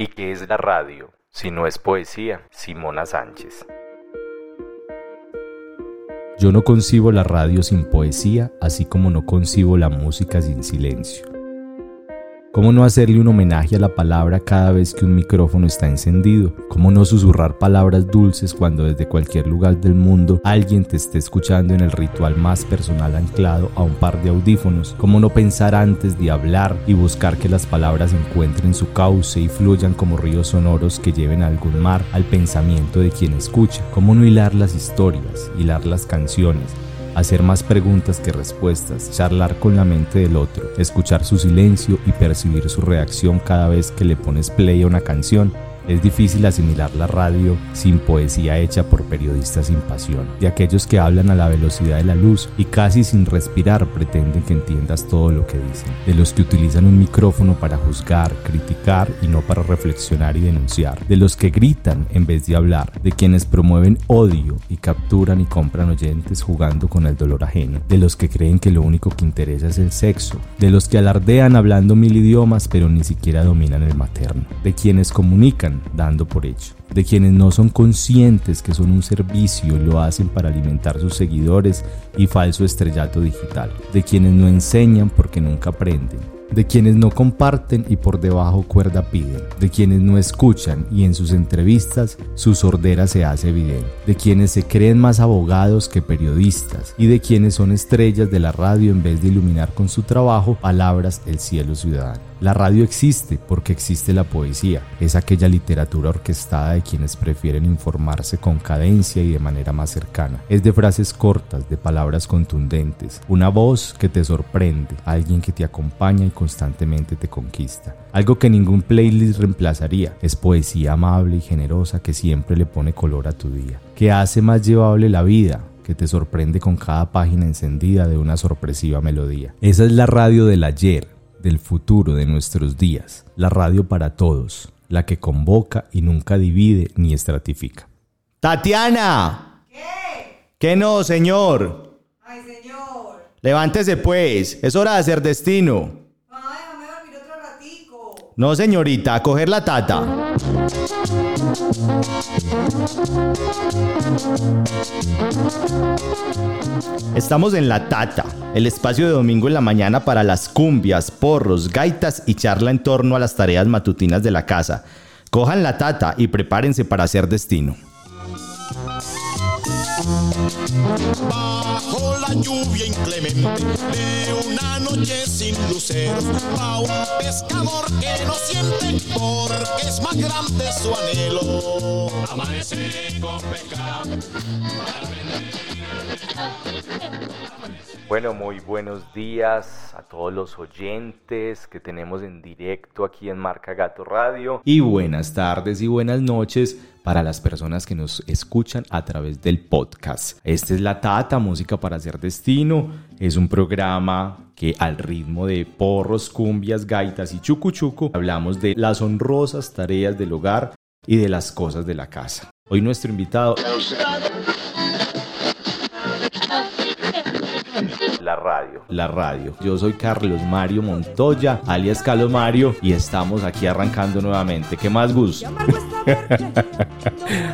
[0.00, 1.10] ¿Y qué es la radio?
[1.30, 3.66] Si no es poesía, Simona Sánchez.
[6.38, 11.39] Yo no concibo la radio sin poesía, así como no concibo la música sin silencio.
[12.52, 16.52] ¿Cómo no hacerle un homenaje a la palabra cada vez que un micrófono está encendido?
[16.68, 21.74] ¿Cómo no susurrar palabras dulces cuando desde cualquier lugar del mundo alguien te esté escuchando
[21.74, 24.96] en el ritual más personal anclado a un par de audífonos?
[24.98, 29.48] ¿Cómo no pensar antes de hablar y buscar que las palabras encuentren su cauce y
[29.48, 33.84] fluyan como ríos sonoros que lleven a algún mar al pensamiento de quien escucha?
[33.94, 36.74] ¿Cómo no hilar las historias, hilar las canciones?
[37.14, 42.12] Hacer más preguntas que respuestas, charlar con la mente del otro, escuchar su silencio y
[42.12, 45.52] percibir su reacción cada vez que le pones play a una canción
[45.90, 50.98] es difícil asimilar la radio sin poesía hecha por periodistas sin pasión, de aquellos que
[50.98, 55.30] hablan a la velocidad de la luz y casi sin respirar pretenden que entiendas todo
[55.30, 59.62] lo que dicen, de los que utilizan un micrófono para juzgar, criticar y no para
[59.62, 64.56] reflexionar y denunciar, de los que gritan en vez de hablar, de quienes promueven odio
[64.68, 68.70] y capturan y compran oyentes jugando con el dolor ajeno, de los que creen que
[68.70, 72.88] lo único que interesa es el sexo, de los que alardean hablando mil idiomas pero
[72.88, 77.68] ni siquiera dominan el materno, de quienes comunican dando por hecho, de quienes no son
[77.68, 81.84] conscientes que son un servicio y lo hacen para alimentar sus seguidores
[82.16, 86.20] y falso estrellato digital, de quienes no enseñan porque nunca aprenden,
[86.50, 91.14] de quienes no comparten y por debajo cuerda piden, de quienes no escuchan y en
[91.14, 96.94] sus entrevistas su sordera se hace evidente, de quienes se creen más abogados que periodistas
[96.98, 100.54] y de quienes son estrellas de la radio en vez de iluminar con su trabajo
[100.54, 102.29] palabras el cielo ciudadano.
[102.40, 108.38] La radio existe porque existe la poesía, es aquella literatura orquestada de quienes prefieren informarse
[108.38, 110.42] con cadencia y de manera más cercana.
[110.48, 115.64] Es de frases cortas, de palabras contundentes, una voz que te sorprende, alguien que te
[115.64, 117.94] acompaña y constantemente te conquista.
[118.10, 123.28] Algo que ningún playlist reemplazaría, es poesía amable y generosa que siempre le pone color
[123.28, 127.44] a tu día, que hace más llevable la vida, que te sorprende con cada página
[127.44, 129.54] encendida de una sorpresiva melodía.
[129.60, 134.72] Esa es la radio del ayer del futuro de nuestros días, la radio para todos,
[134.88, 137.88] la que convoca y nunca divide ni estratifica.
[138.40, 139.64] Tatiana.
[139.68, 139.78] ¿Qué?
[140.58, 142.00] ¿Qué no, señor?
[142.22, 143.30] Ay, señor.
[143.40, 145.90] Levántese pues, es hora de hacer destino.
[146.28, 148.32] Mamá, déjame dormir otro ratico.
[148.36, 150.34] No, señorita, a coger la tata.
[157.14, 158.24] Estamos en La Tata,
[158.54, 162.82] el espacio de domingo en la mañana para las cumbias, porros, gaitas y charla en
[162.82, 164.84] torno a las tareas matutinas de la casa.
[165.30, 167.76] Cojan la tata y prepárense para hacer destino.
[171.28, 176.24] Bajo la lluvia inclemente de una noche sin luceros,
[177.22, 182.08] pescador que no siente porque es más grande su anhelo.
[183.20, 184.10] Con pescado.
[188.08, 193.74] Bueno, muy buenos días a todos los oyentes que tenemos en directo aquí en Marca
[193.74, 194.62] Gato Radio.
[194.64, 199.60] Y buenas tardes y buenas noches para las personas que nos escuchan a través del
[199.60, 200.38] podcast.
[200.42, 202.90] Esta es La Tata, Música para Hacer Destino.
[203.18, 208.74] Es un programa que al ritmo de porros, cumbias, gaitas y chucu chucu hablamos de
[208.76, 210.74] las honrosas tareas del hogar
[211.06, 212.50] y de las cosas de la casa.
[212.68, 213.54] Hoy nuestro invitado
[218.30, 218.82] La radio.
[218.88, 219.54] la radio.
[219.60, 224.76] Yo soy Carlos Mario Montoya, alias Carlos Mario, y estamos aquí arrancando nuevamente.
[224.76, 225.44] ¿Qué más, Gus?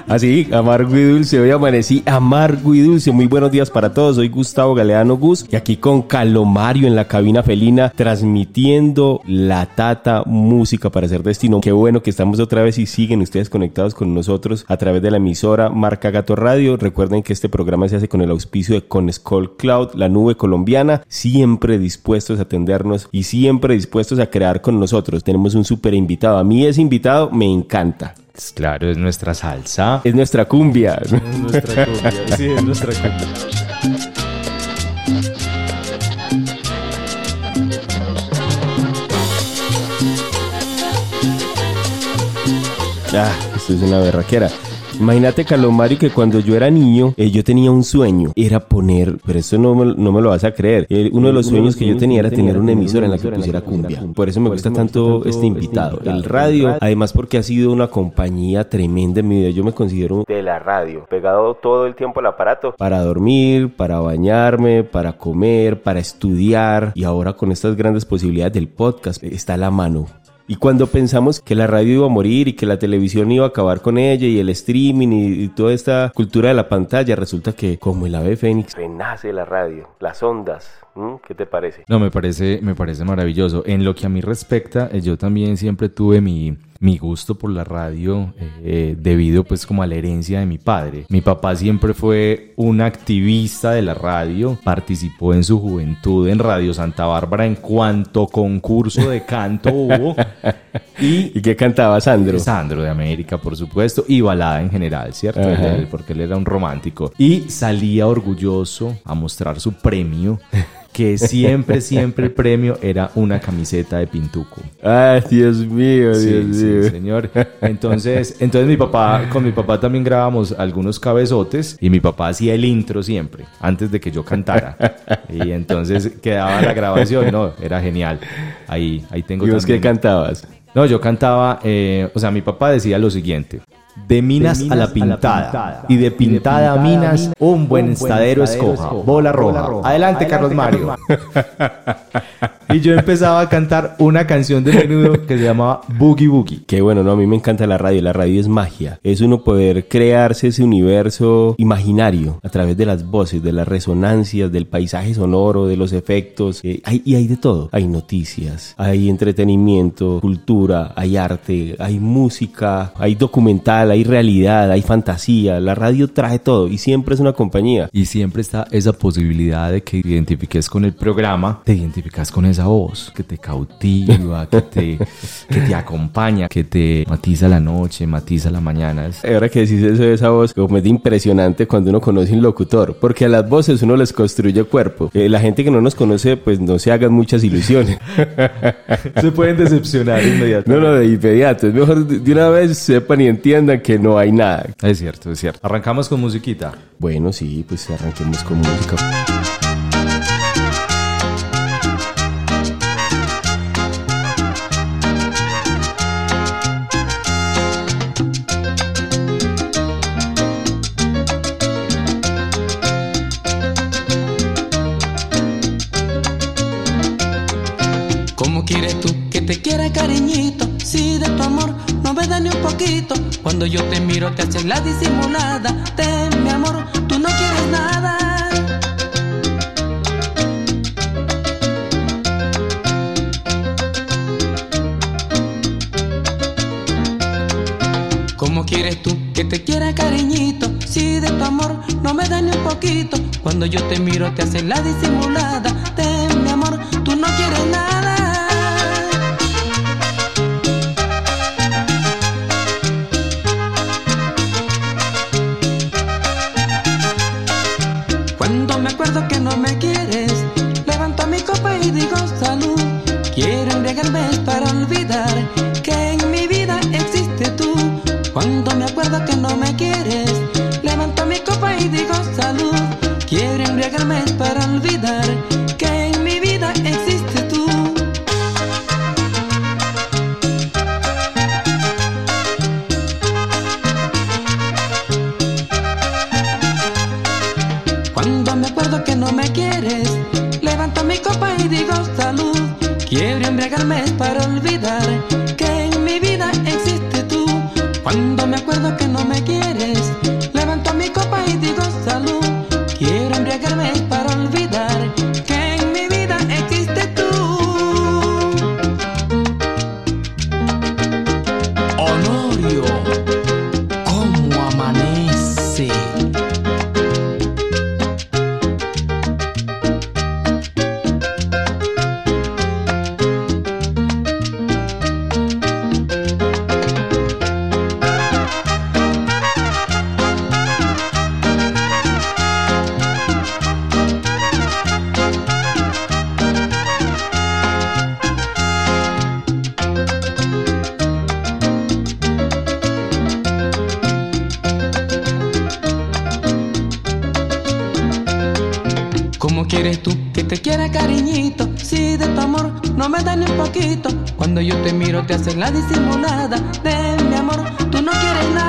[0.06, 1.40] Así, amargo y dulce.
[1.40, 3.10] Hoy amanecí amargo y dulce.
[3.10, 4.16] Muy buenos días para todos.
[4.16, 10.24] Soy Gustavo Galeano Gus y aquí con Calomario en la cabina felina transmitiendo la Tata
[10.26, 11.62] Música para hacer destino.
[11.62, 15.10] Qué bueno que estamos otra vez y siguen ustedes conectados con nosotros a través de
[15.10, 16.76] la emisora Marca Gato Radio.
[16.76, 20.65] Recuerden que este programa se hace con el auspicio de Conescol Cloud, la nube colombiana,
[21.08, 25.24] siempre dispuestos a atendernos y siempre dispuestos a crear con nosotros.
[25.24, 26.38] Tenemos un súper invitado.
[26.38, 28.14] A mí ese invitado me encanta.
[28.32, 30.02] Pues claro, es nuestra salsa.
[30.04, 31.00] Es nuestra cumbia.
[31.02, 33.28] Es nuestra cumbia, sí, es nuestra cumbia.
[43.18, 44.50] Ah, esto es una berraquera.
[44.98, 48.32] Imagínate, Calomario, que cuando yo era niño, eh, yo tenía un sueño.
[48.34, 50.86] Era poner, pero esto no me, no me lo vas a creer.
[50.88, 53.28] Eh, uno de los sueños que yo tenía era tener una emisora en la que
[53.30, 54.02] pusiera cumbia.
[54.14, 56.00] Por eso me gusta tanto este invitado.
[56.04, 59.50] El radio, además porque ha sido una compañía tremenda en mi vida.
[59.50, 61.06] Yo me considero De la radio.
[61.08, 62.74] Pegado todo el tiempo al aparato.
[62.76, 68.68] para dormir, para bañarme, para comer, para estudiar y ahora con estas grandes posibilidades del
[68.68, 70.06] podcast está a la mano.
[70.48, 73.48] Y cuando pensamos que la radio iba a morir y que la televisión iba a
[73.48, 77.78] acabar con ella y el streaming y, toda esta cultura de la pantalla, resulta que
[77.78, 80.85] como el ave fénix renace la radio, las ondas.
[80.96, 81.16] ¿Mm?
[81.26, 81.84] ¿Qué te parece?
[81.88, 83.62] No, me parece, me parece maravilloso.
[83.66, 87.50] En lo que a mí respecta, eh, yo también siempre tuve mi, mi gusto por
[87.50, 91.04] la radio eh, debido pues como a la herencia de mi padre.
[91.08, 96.72] Mi papá siempre fue un activista de la radio, participó en su juventud en Radio
[96.74, 100.16] Santa Bárbara en cuanto concurso de canto hubo.
[100.98, 102.38] ¿Y, qué cantaba Sandro?
[102.38, 105.40] Sandro de América, por supuesto, y balada en general, ¿cierto?
[105.40, 107.12] Él- porque él era un romántico.
[107.18, 110.38] Y salía orgulloso a mostrar su premio,
[110.96, 114.62] que siempre, siempre el premio era una camiseta de Pintuco.
[114.82, 116.82] Ay, Dios mío, Sí, Dios sí, mío.
[116.90, 117.30] señor.
[117.60, 122.54] Entonces, entonces mi papá, con mi papá también grabamos algunos cabezotes y mi papá hacía
[122.54, 124.78] el intro siempre, antes de que yo cantara.
[125.28, 128.18] Y entonces quedaba la grabación, no, era genial.
[128.66, 130.48] Ahí, ahí tengo ¿Y vos qué cantabas?
[130.74, 133.60] No, yo cantaba, eh, o sea, mi papá decía lo siguiente.
[133.96, 139.32] De minas, a, la pintada, y de pintada a minas, un buen estadero escoja, bola
[139.32, 139.88] roja.
[139.88, 140.94] Adelante, Carlos Mario.
[142.68, 146.62] Y yo empezaba a cantar una canción de menudo que se llamaba Boogie Boogie.
[146.66, 148.02] Qué bueno, no, a mí me encanta la radio.
[148.02, 148.98] La radio es magia.
[149.02, 154.50] Es uno poder crearse ese universo imaginario a través de las voces, de las resonancias,
[154.50, 156.60] del paisaje sonoro, de los efectos.
[156.64, 157.68] eh, hay- y hay de todo.
[157.72, 165.60] Hay noticias, hay entretenimiento, cultura, hay arte, hay música, hay documental, hay realidad, hay fantasía.
[165.60, 167.88] La radio trae todo y siempre es una compañía.
[167.92, 172.46] Y siempre está esa posibilidad de que te identifiques con el programa, te identificas con
[172.56, 174.98] esa voz que te cautiva, que te,
[175.48, 179.06] que te acompaña, que te matiza la noche, matiza la mañana.
[179.06, 182.32] Es- Ahora que decís eso de esa voz, como es de impresionante cuando uno conoce
[182.32, 185.10] un locutor, porque a las voces uno les construye cuerpo.
[185.14, 187.98] Eh, la gente que no nos conoce, pues no se hagan muchas ilusiones.
[189.20, 190.70] Se pueden decepcionar inmediatamente.
[190.70, 191.66] no, no, de inmediato.
[191.68, 194.66] Es mejor de de una vez sepan y entiendan que no hay nada.
[194.82, 195.60] Es cierto, es cierto.
[195.62, 196.72] Arrancamos con musiquita.
[196.98, 198.96] Bueno, sí, pues arranquemos con música.
[223.46, 225.70] Cuando yo te miro te haces la disimulada.
[225.96, 228.18] De mi amor, tú no quieres nada.
[238.36, 240.68] ¿Cómo quieres tú que te quiera cariñito?
[240.84, 243.16] Si de tu amor no me da ni un poquito.
[243.44, 245.85] Cuando yo te miro te haces la disimulada.
[350.48, 351.68] Te quiera cariñito?
[351.76, 354.08] Si de tu amor no me da ni un poquito.
[354.36, 356.58] Cuando yo te miro te haces la disimulada.
[356.82, 358.65] De mi amor, tú no quieres nada.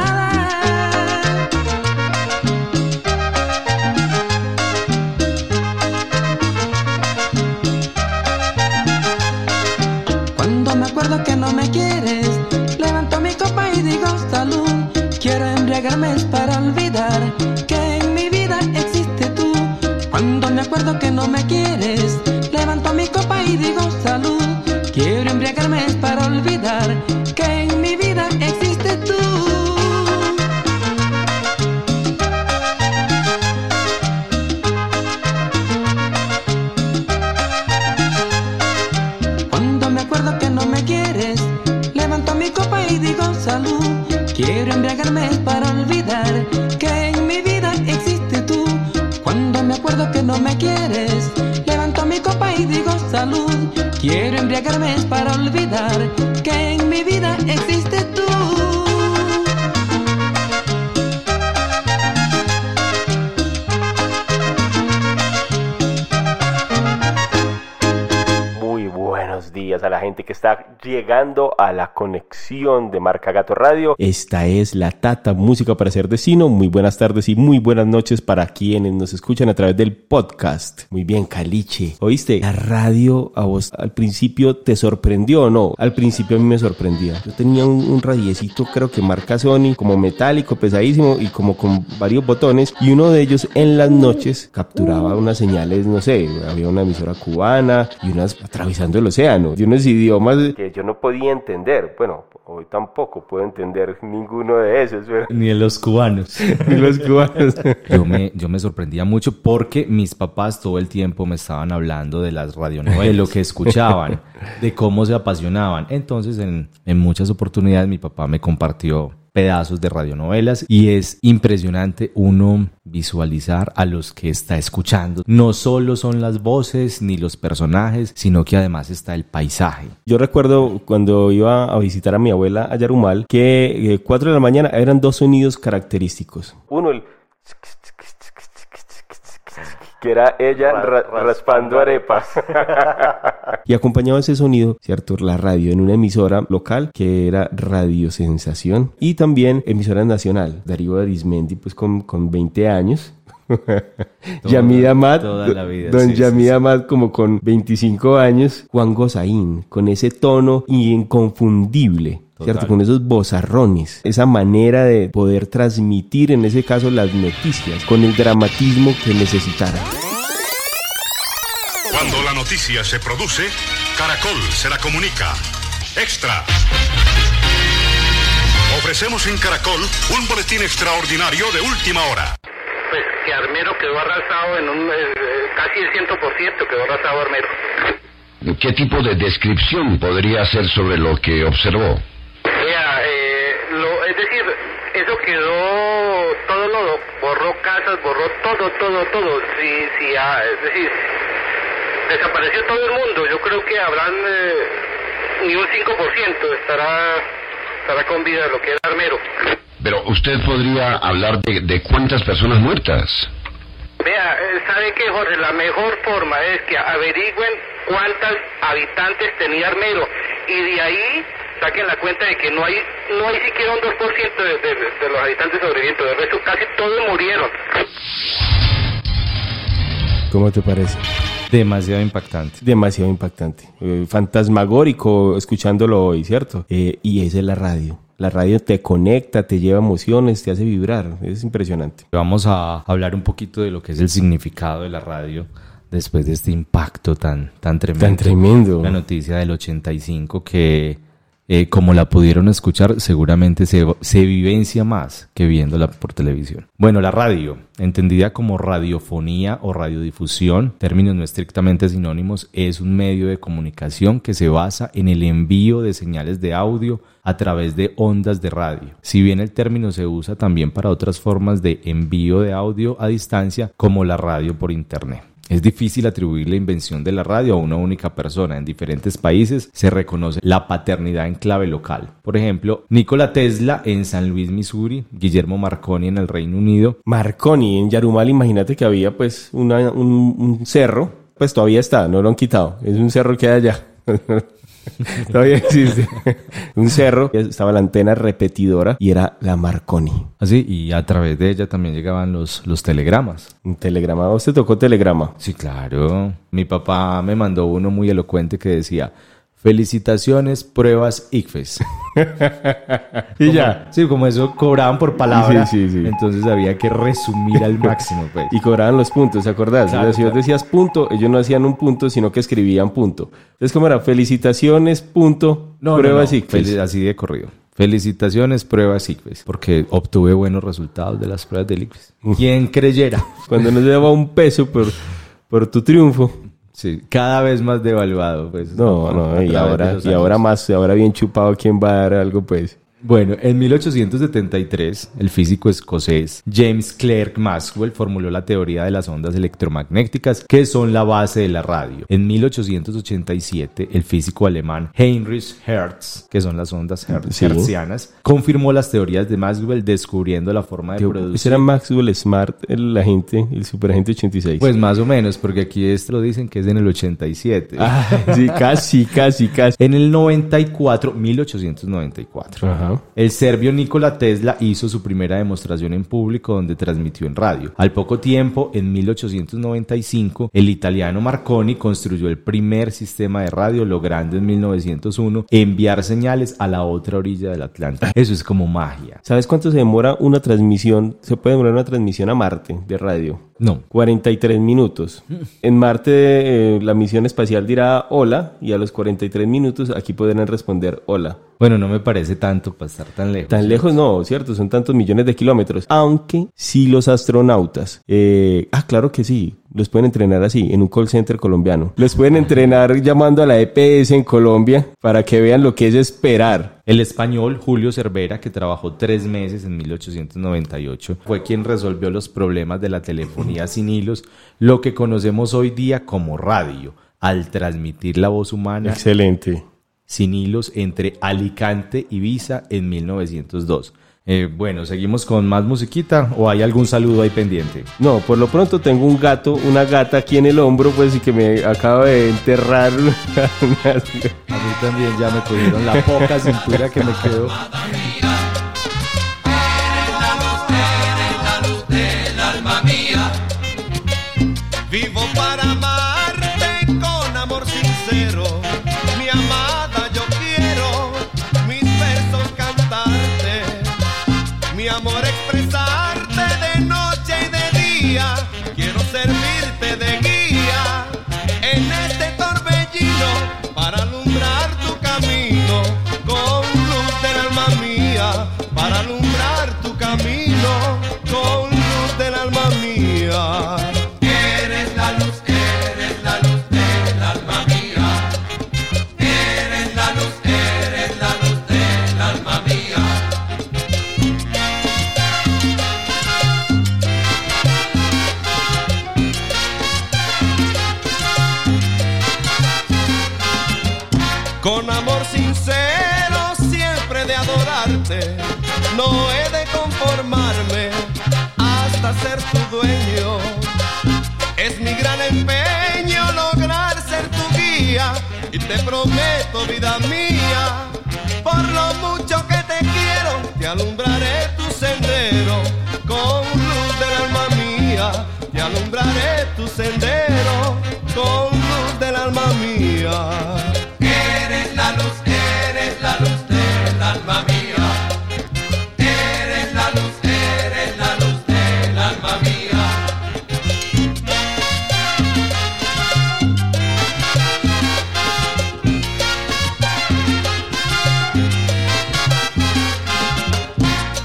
[71.57, 71.86] A la
[72.91, 73.95] de Marca Gato Radio.
[73.97, 76.49] Esta es la Tata Música para ser vecino.
[76.49, 80.83] Muy buenas tardes y muy buenas noches para quienes nos escuchan a través del podcast.
[80.89, 81.95] Muy bien, Caliche.
[81.99, 82.39] ¿Oíste?
[82.39, 85.73] La radio a vos al principio te sorprendió o no?
[85.77, 87.21] Al principio a mí me sorprendía.
[87.25, 91.85] Yo tenía un, un radiecito, creo que marca Sony, como metálico, pesadísimo y como con
[91.99, 92.73] varios botones.
[92.79, 97.13] Y uno de ellos en las noches capturaba unas señales, no sé, había una emisora
[97.13, 101.95] cubana y unas atravesando el océano, de unos idiomas que yo no podía entender.
[101.97, 105.05] Bueno, hoy tampoco puedo entender ninguno de esos.
[105.07, 106.39] pero- Ni en los cubanos.
[106.67, 107.55] Ni los cubanos.
[107.89, 112.21] Yo me, yo me sorprendía mucho porque mis papás todo el tiempo me estaban hablando
[112.21, 114.21] de las radionovelas, de lo que escuchaban,
[114.61, 115.87] de cómo se apasionaban.
[115.89, 122.11] Entonces, en, en muchas oportunidades mi papá me compartió pedazos de radionovelas y es impresionante
[122.15, 125.21] uno visualizar a los que está escuchando.
[125.27, 129.89] No solo son las voces ni los personajes, sino que además está el paisaje.
[130.07, 134.33] Yo recuerdo cuando iba a visitar a mi abuela a Yarumal que eh, 4 de
[134.33, 136.55] la mañana eran dos sonidos característicos.
[136.69, 137.03] Uno, el
[140.01, 142.27] que era ella ra- raspando arepas.
[143.65, 145.15] y acompañaba ese sonido, ¿cierto?
[145.19, 150.61] La radio en una emisora local que era Radio Sensación y también emisora nacional.
[150.65, 153.13] Darío Arismendi, pues con, con 20 años.
[154.43, 156.49] Yamid Amad, toda la vida, don sí, sí, Yamid sí.
[156.49, 162.21] Amad como con 25 años, Juan Gozaín, con ese tono inconfundible.
[162.37, 162.53] ¿Cierto?
[162.61, 162.67] Total.
[162.67, 168.15] Con esos bozarrones, esa manera de poder transmitir, en ese caso, las noticias, con el
[168.15, 169.79] dramatismo que necesitara.
[171.91, 173.43] Cuando la noticia se produce,
[173.97, 175.33] Caracol se la comunica.
[175.95, 176.43] Extra.
[178.77, 179.81] Ofrecemos en Caracol
[180.15, 182.35] un boletín extraordinario de última hora.
[182.43, 184.87] Pues que Armero quedó arrasado en un...
[184.89, 187.47] eh, eh, casi el 100% quedó arrasado Armero.
[188.59, 191.99] ¿Qué tipo de descripción podría hacer sobre lo que observó?
[194.09, 194.43] Es decir,
[194.93, 196.35] eso quedó...
[196.47, 199.41] Todo lo borró casas, borró todo, todo, todo.
[199.59, 200.91] Sí, sí, ah, es decir,
[202.09, 203.25] desapareció todo el mundo.
[203.29, 204.13] Yo creo que habrán...
[204.27, 204.53] eh,
[205.45, 207.15] ni un 5% estará,
[207.81, 209.19] estará con vida lo que era Armero.
[209.83, 213.29] Pero usted podría hablar de, de cuántas personas muertas.
[214.03, 215.35] Vea, eh, ¿sabe qué, Jorge?
[215.37, 217.53] La mejor forma es que averigüen
[217.85, 220.07] cuántas habitantes tenía Armero
[220.47, 221.25] y de ahí
[221.59, 222.75] saquen la cuenta de que no hay
[223.17, 223.87] no hay siquiera un 2%
[224.37, 227.49] de, de, de los habitantes sobrevivientes, de resto casi todos murieron.
[230.31, 230.97] ¿Cómo te parece?
[231.51, 232.59] Demasiado impactante.
[232.61, 233.63] Demasiado impactante.
[233.79, 236.65] Eh, fantasmagórico escuchándolo hoy, ¿cierto?
[236.69, 237.97] Eh, y esa es la radio.
[238.17, 241.17] La radio te conecta, te lleva emociones, te hace vibrar.
[241.21, 242.05] Es impresionante.
[242.11, 245.45] Vamos a hablar un poquito de lo que es el significado de la radio
[245.91, 248.05] después de este impacto tan, tan tremendo.
[248.05, 248.83] Tan tremendo.
[248.83, 250.97] La noticia del 85 que,
[251.47, 256.67] eh, como la pudieron escuchar, seguramente se, se vivencia más que viéndola por televisión.
[256.77, 263.27] Bueno, la radio, entendida como radiofonía o radiodifusión, términos no estrictamente sinónimos, es un medio
[263.27, 267.93] de comunicación que se basa en el envío de señales de audio a través de
[267.95, 268.89] ondas de radio.
[269.01, 273.07] Si bien el término se usa también para otras formas de envío de audio a
[273.07, 275.21] distancia, como la radio por internet.
[275.49, 278.57] Es difícil atribuir la invención de la radio a una única persona.
[278.57, 282.09] En diferentes países se reconoce la paternidad en clave local.
[282.21, 287.79] Por ejemplo, Nikola Tesla en San Luis, Missouri, Guillermo Marconi en el Reino Unido, Marconi,
[287.79, 291.27] en Yarumal, imagínate que había pues un, un cerro.
[291.37, 292.77] Pues todavía está, no lo han quitado.
[292.83, 293.85] Es un cerro que hay allá.
[295.31, 296.07] todavía existe.
[296.75, 300.27] un cerro, estaba la antena repetidora y era la Marconi.
[300.39, 303.55] así, y a través de ella también llegaban los, los telegramas.
[303.63, 304.25] Un telegrama.
[304.25, 305.33] ¿A ¿Usted tocó telegrama?
[305.37, 306.33] Sí, claro.
[306.51, 309.11] Mi papá me mandó uno muy elocuente que decía,
[309.57, 311.79] Felicitaciones, pruebas ICFES.
[313.39, 313.87] Y ya.
[313.91, 315.65] Sí, como eso cobraban por palabra.
[315.67, 316.07] Sí, sí, sí.
[316.07, 318.47] Entonces había que resumir al máximo, pues.
[318.51, 319.91] Y cobraban los puntos, ¿te acordás?
[319.91, 322.89] Claro, O sea, si vos decías punto, ellos no hacían un punto, sino que escribían
[322.91, 323.29] punto.
[323.53, 323.99] Entonces, ¿cómo era?
[323.99, 327.49] Felicitaciones, punto, No, pruebas no, fel- así de corrido.
[327.73, 329.43] Felicitaciones, pruebas ICFES.
[329.43, 332.13] Porque obtuve buenos resultados de las pruebas del ICFES.
[332.35, 333.23] ¿Quién creyera?
[333.47, 334.87] Cuando no se daba un peso por,
[335.47, 336.31] por tu triunfo.
[336.77, 338.75] Sí, cada vez más devaluado, pues.
[338.75, 342.43] No, no, y ahora, y ahora más, ahora bien chupado, ¿quién va a dar algo,
[342.43, 342.77] pues?
[342.99, 349.35] Bueno, en 1873, el físico escocés James Clerk Maxwell formuló la teoría de las ondas
[349.35, 352.05] electromagnéticas, que son la base de la radio.
[352.09, 357.45] En 1887, el físico alemán Heinrich Hertz, que son las ondas her- Sí.
[357.45, 361.35] hertzianas, confirmó las teorías de Maxwell descubriendo la forma de Yo- producir.
[361.35, 364.59] ese era Maxwell Smart, el agente, el superagente 86.
[364.59, 367.75] Pues más o menos, porque aquí esto lo dicen que es en el 87.
[367.79, 369.77] Ah, sí, casi, casi, casi.
[369.87, 372.67] En el 94, 1894.
[372.71, 372.86] Ajá.
[373.15, 377.71] El serbio Nikola Tesla hizo su primera demostración en público donde transmitió en radio.
[377.77, 384.37] Al poco tiempo, en 1895, el italiano Marconi construyó el primer sistema de radio, logrando
[384.37, 388.11] en 1901 enviar señales a la otra orilla del Atlántico.
[388.15, 389.19] Eso es como magia.
[389.23, 391.17] ¿Sabes cuánto se demora una transmisión?
[391.21, 393.39] Se puede demorar una transmisión a Marte de radio.
[393.59, 393.81] No.
[393.89, 395.23] 43 minutos.
[395.61, 400.47] En Marte eh, la misión espacial dirá hola y a los 43 minutos aquí podrán
[400.47, 401.37] responder hola.
[401.59, 403.49] Bueno, no me parece tanto para estar tan lejos.
[403.49, 404.53] Tan lejos no, ¿cierto?
[404.53, 405.85] Son tantos millones de kilómetros.
[405.89, 408.01] Aunque sí los astronautas.
[408.07, 409.55] eh, ah, claro que sí.
[409.73, 411.93] Los pueden entrenar así, en un call center colombiano.
[411.97, 415.93] Los pueden entrenar llamando a la EPS en Colombia para que vean lo que es
[415.93, 416.81] esperar.
[416.85, 422.81] El español Julio Cervera, que trabajó tres meses en 1898, fue quien resolvió los problemas
[422.81, 424.23] de la telefonía sin hilos,
[424.57, 429.63] lo que conocemos hoy día como radio, al transmitir la voz humana Excelente.
[430.07, 433.93] Sin hilos entre Alicante y Ibiza en 1902.
[434.29, 437.85] Eh, bueno, ¿seguimos con más musiquita o hay algún saludo ahí pendiente?
[437.99, 441.19] No, por lo pronto tengo un gato, una gata aquí en el hombro, pues y
[441.21, 442.91] que me acaba de enterrar.
[442.97, 447.47] una- A mí también ya me cogieron la poca cintura que me quedó.
[512.51, 513.37] Tu dueño.
[514.57, 518.13] Es mi gran empeño lograr ser tu guía
[518.51, 520.87] y te prometo, vida mía,
[521.43, 524.46] por lo mucho que te quiero, te alumbraré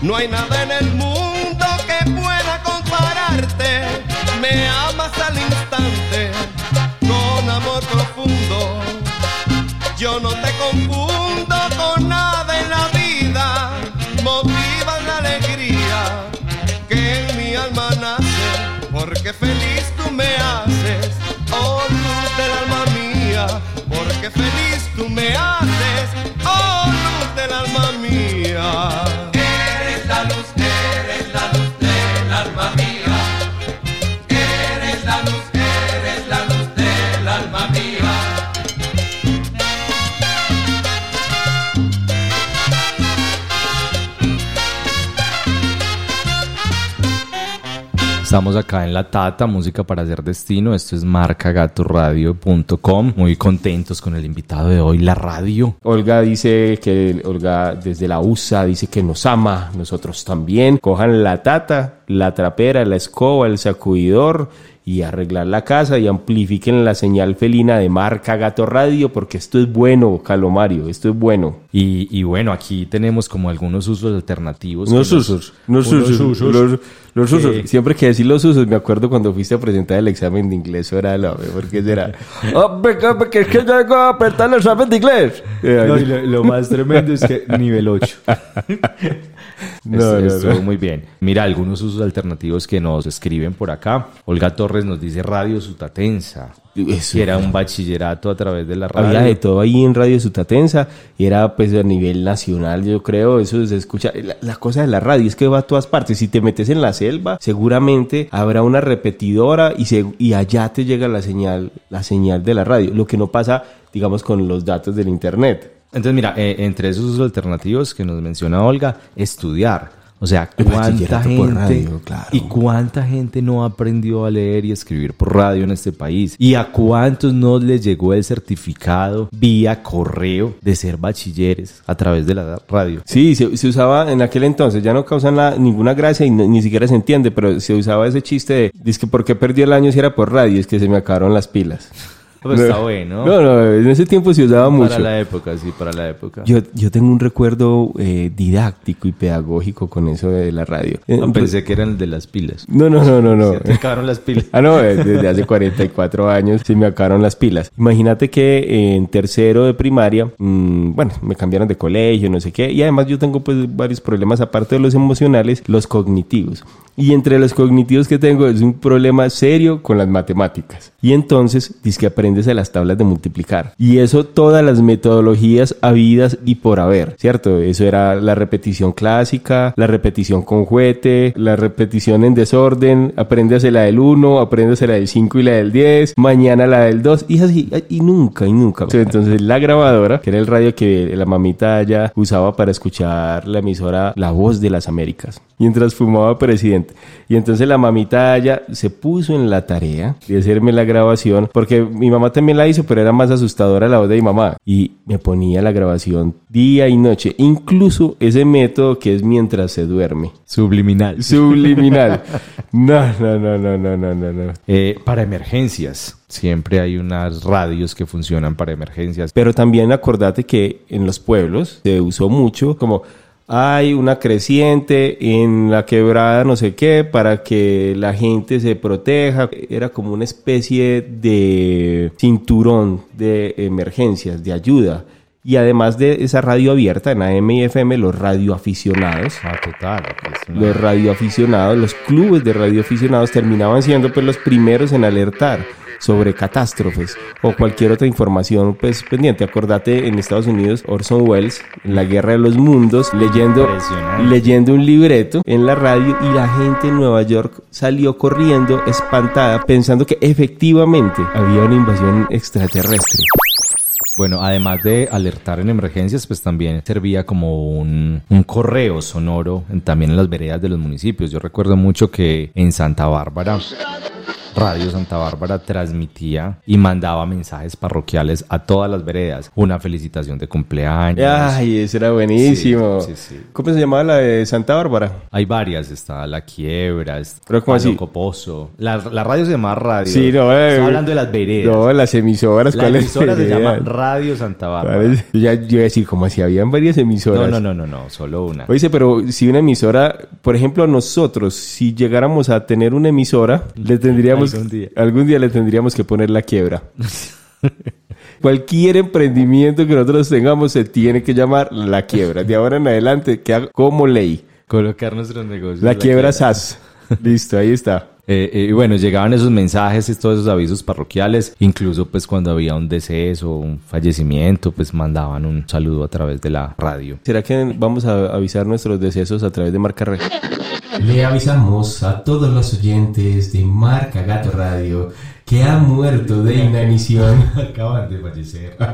[0.03, 3.83] No hay nada en el mundo que pueda compararte.
[4.41, 6.33] Me amas al instante
[7.01, 8.81] con amor profundo.
[9.97, 11.12] Yo no te confundo
[48.33, 50.75] Estamos acá en La Tata, Música para Hacer Destino.
[50.75, 53.13] Esto es marcagatoradio.com.
[53.15, 55.77] Muy contentos con el invitado de hoy, la radio.
[55.83, 60.79] Olga dice que Olga desde la USA dice que nos ama, nosotros también.
[60.79, 64.49] Cojan la tata, la trapera, la escoba, el sacudidor
[64.85, 69.61] y arreglar la casa y amplifiquen la señal felina de marca Gato Radio porque esto
[69.61, 71.57] es bueno, Calomario, esto es bueno.
[71.73, 74.91] Y, y bueno, aquí tenemos como algunos usos alternativos.
[74.91, 76.81] Los que nos- usos, los unos usos, usos los,
[77.15, 77.57] los usos.
[77.71, 80.89] Siempre que decir los usos, me acuerdo cuando fuiste a presentar el examen de inglés,
[80.89, 82.13] eso era lo porque será.
[82.55, 82.81] Oh,
[83.17, 85.43] porque es que yo vengo a presentar el examen de inglés.
[85.63, 88.17] No, y lo, lo más tremendo es que nivel 8.
[89.85, 90.63] No, estuvo no.
[90.63, 91.05] muy bien.
[91.21, 94.09] Mira, algunos usos alternativos que nos escriben por acá.
[94.25, 96.53] Olga Torres nos dice Radio Sutatensa.
[96.75, 97.19] Eso.
[97.19, 99.09] Que era un bachillerato a través de la radio.
[99.09, 103.41] Había de todo ahí en Radio Sutatensa y era pues a nivel nacional, yo creo,
[103.41, 104.11] eso se escucha.
[104.15, 106.19] La, la cosa de la radio es que va a todas partes.
[106.19, 110.85] Si te metes en la selva, seguramente habrá una repetidora y, se, y allá te
[110.85, 112.93] llega la señal, la señal de la radio.
[112.95, 115.82] Lo que no pasa, digamos, con los datos del internet.
[115.93, 120.03] Entonces, mira, eh, entre esos alternativos que nos menciona Olga, estudiar.
[120.19, 122.27] O sea, cuánta gente por radio, claro.
[122.31, 126.55] y cuánta gente no aprendió a leer y escribir por radio en este país y
[126.55, 132.37] a cuántos no les llegó el certificado vía correo de ser bachilleres a través de
[132.37, 133.01] la radio.
[133.05, 136.47] Sí, se, se usaba en aquel entonces, ya no causan la- ninguna gracia y no-
[136.47, 139.63] ni siquiera se entiende, pero se usaba ese chiste de, dice que ¿por qué perdí
[139.63, 140.61] el año si era por radio?
[140.61, 141.89] Es que se me acabaron las pilas.
[142.43, 143.25] Pues está bueno.
[143.25, 144.91] No, no, en ese tiempo se usaba mucho.
[144.91, 146.43] Para la época, sí, para la época.
[146.45, 150.99] Yo, yo tengo un recuerdo eh, didáctico y pedagógico con eso de la radio.
[151.07, 152.67] Eh, No, pensé que eran el de las pilas.
[152.69, 153.53] No, no, no, no, no.
[153.53, 154.47] Se te acabaron las pilas.
[154.53, 157.71] Ah, no, eh, desde hace 44 años se me acabaron las pilas.
[157.79, 162.53] Imagínate que eh, en tercero de primaria, mm, bueno, me cambiaron de colegio, no sé
[162.53, 166.65] qué, y además yo tengo pues varios problemas, aparte de los emocionales, los cognitivos.
[166.95, 170.93] Y entre los cognitivos que tengo es un problema serio con las matemáticas.
[171.01, 173.75] Y entonces, dice que aprendes a las tablas de multiplicar.
[173.79, 177.59] Y eso todas las metodologías habidas y por haber, ¿cierto?
[177.59, 183.83] Eso era la repetición clásica, la repetición con juguete, la repetición en desorden, apréndase la
[183.83, 187.41] del 1, apréndase la del 5 y la del 10, mañana la del 2, y
[187.41, 188.87] así, y nunca, y nunca.
[188.91, 193.59] Entonces la grabadora, que era el radio que la mamita allá usaba para escuchar la
[193.59, 196.95] emisora La Voz de las Américas, mientras fumaba presidente.
[197.29, 201.83] Y entonces la mamita allá se puso en la tarea de hacerme la grabación, porque
[201.83, 204.57] mi mamá también la hizo, pero era más asustadora la voz de mi mamá.
[204.65, 209.87] Y me ponía la grabación día y noche, incluso ese método que es mientras se
[209.87, 210.33] duerme.
[210.45, 211.23] Subliminal.
[211.23, 212.23] Subliminal.
[212.75, 214.53] No, no, no, no, no, no, no, no.
[214.67, 216.17] Eh, para emergencias.
[216.27, 219.31] Siempre hay unas radios que funcionan para emergencias.
[219.35, 223.03] Pero también acordate que en los pueblos se usó mucho como
[223.49, 229.49] hay una creciente en la quebrada no sé qué para que la gente se proteja.
[229.69, 235.05] Era como una especie de cinturón de emergencias, de ayuda.
[235.45, 240.03] Y además de esa radio abierta en AM y FM, los radioaficionados, Ah, total.
[240.33, 245.65] es una- los radioaficionados, los clubes de radioaficionados terminaban siendo pues los primeros en alertar
[246.03, 249.45] sobre catástrofes o cualquier otra información pues pendiente.
[249.45, 253.69] Acordate en Estados Unidos Orson Welles en la Guerra de los Mundos leyendo
[254.29, 259.63] leyendo un libreto en la radio y la gente en Nueva York salió corriendo espantada
[259.63, 263.25] pensando que efectivamente había una invasión extraterrestre.
[264.19, 269.81] Bueno, además de alertar en emergencias, pues también servía como un, un correo sonoro en-
[269.81, 271.31] también en las veredas de los municipios.
[271.31, 273.59] Yo recuerdo mucho que en Santa Bárbara,
[274.55, 279.51] Radio Santa Bárbara transmitía y mandaba mensajes parroquiales a todas las veredas.
[279.55, 281.27] Una felicitación de cumpleaños.
[281.27, 283.01] Ay, eso era buenísimo.
[283.01, 283.41] Sí, sí, sí.
[283.53, 285.13] ¿Cómo se llamaba la de Santa Bárbara?
[285.31, 287.61] Hay varias, está La Quiebra, está.
[287.97, 288.71] Coposo.
[288.79, 290.13] La, la radio se llama Radio.
[290.13, 291.75] Sí, no, eh, Estoy hablando de las veredas.
[291.75, 292.75] No, las emisoras.
[292.75, 293.87] la ¿cuáles emisora se llama serían?
[293.87, 295.15] Radio Santa Bárbara.
[295.33, 297.51] Ya yo iba a decir, como si habían varias emisoras.
[297.51, 298.65] No, no, no, no, no, solo una.
[298.69, 303.99] Oye, pero si una emisora, por ejemplo, nosotros, si llegáramos a tener una emisora, le
[303.99, 304.89] tendríamos, Algún día.
[304.97, 306.83] algún día le tendríamos que poner la quiebra.
[308.41, 312.43] Cualquier emprendimiento que nosotros tengamos se tiene que llamar la quiebra.
[312.43, 314.45] De ahora en adelante, que como ley.
[314.67, 315.83] Colocar nuestros negocios.
[315.83, 316.79] La quiebra SAS.
[317.23, 318.09] Listo, ahí está.
[318.27, 322.53] Eh, eh, y bueno, llegaban esos mensajes, y todos esos avisos parroquiales, incluso pues cuando
[322.53, 327.19] había un deceso, un fallecimiento, pues mandaban un saludo a través de la radio.
[327.25, 330.21] ¿Será que vamos a avisar nuestros decesos a través de Marca Red?
[331.01, 335.11] Le avisamos a todos los oyentes de Marca Gato Radio
[335.45, 337.51] que ha muerto de inanición.
[337.57, 338.77] Acaban de fallecer.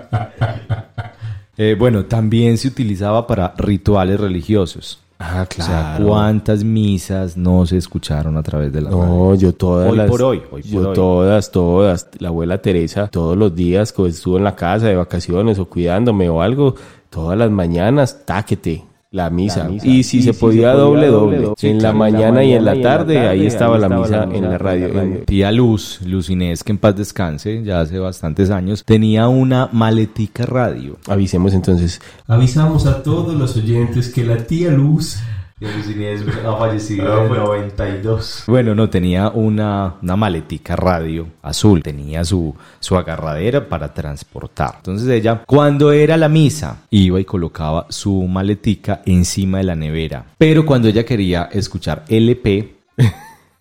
[1.60, 5.00] Eh, bueno, también se utilizaba para rituales religiosos.
[5.18, 5.64] Ah, O sea,
[5.96, 6.06] claro.
[6.06, 9.04] ¿cuántas misas no se escucharon a través de la radio?
[9.04, 10.94] No, yo todas Hoy las- por hoy, hoy por yo hoy.
[10.94, 12.08] todas, todas.
[12.20, 16.28] La abuela Teresa, todos los días que estuvo en la casa de vacaciones o cuidándome
[16.28, 16.76] o algo,
[17.10, 18.84] todas las mañanas, táquete.
[19.10, 19.64] La misa.
[19.64, 19.86] La misa.
[19.86, 22.64] Y si Y se si podía se podía doble, doble, en la mañana y en
[22.64, 25.24] la tarde, ahí estaba la misa en la radio.
[25.24, 30.44] Tía Luz, Luz Inés, que en paz descanse, ya hace bastantes años, tenía una maletica
[30.44, 30.98] radio.
[31.06, 32.00] Avisemos entonces.
[32.26, 35.18] Avisamos a todos los oyentes que la tía Luz
[35.60, 38.44] Inés ha fallecido en el 92.
[38.46, 44.74] Bueno, no, tenía una, una maletica radio azul, tenía su, su agarradera para transportar.
[44.76, 50.24] Entonces ella, cuando era la misa, iba y colocaba su maletica encima de la nevera.
[50.38, 52.74] Pero cuando ella quería escuchar LP,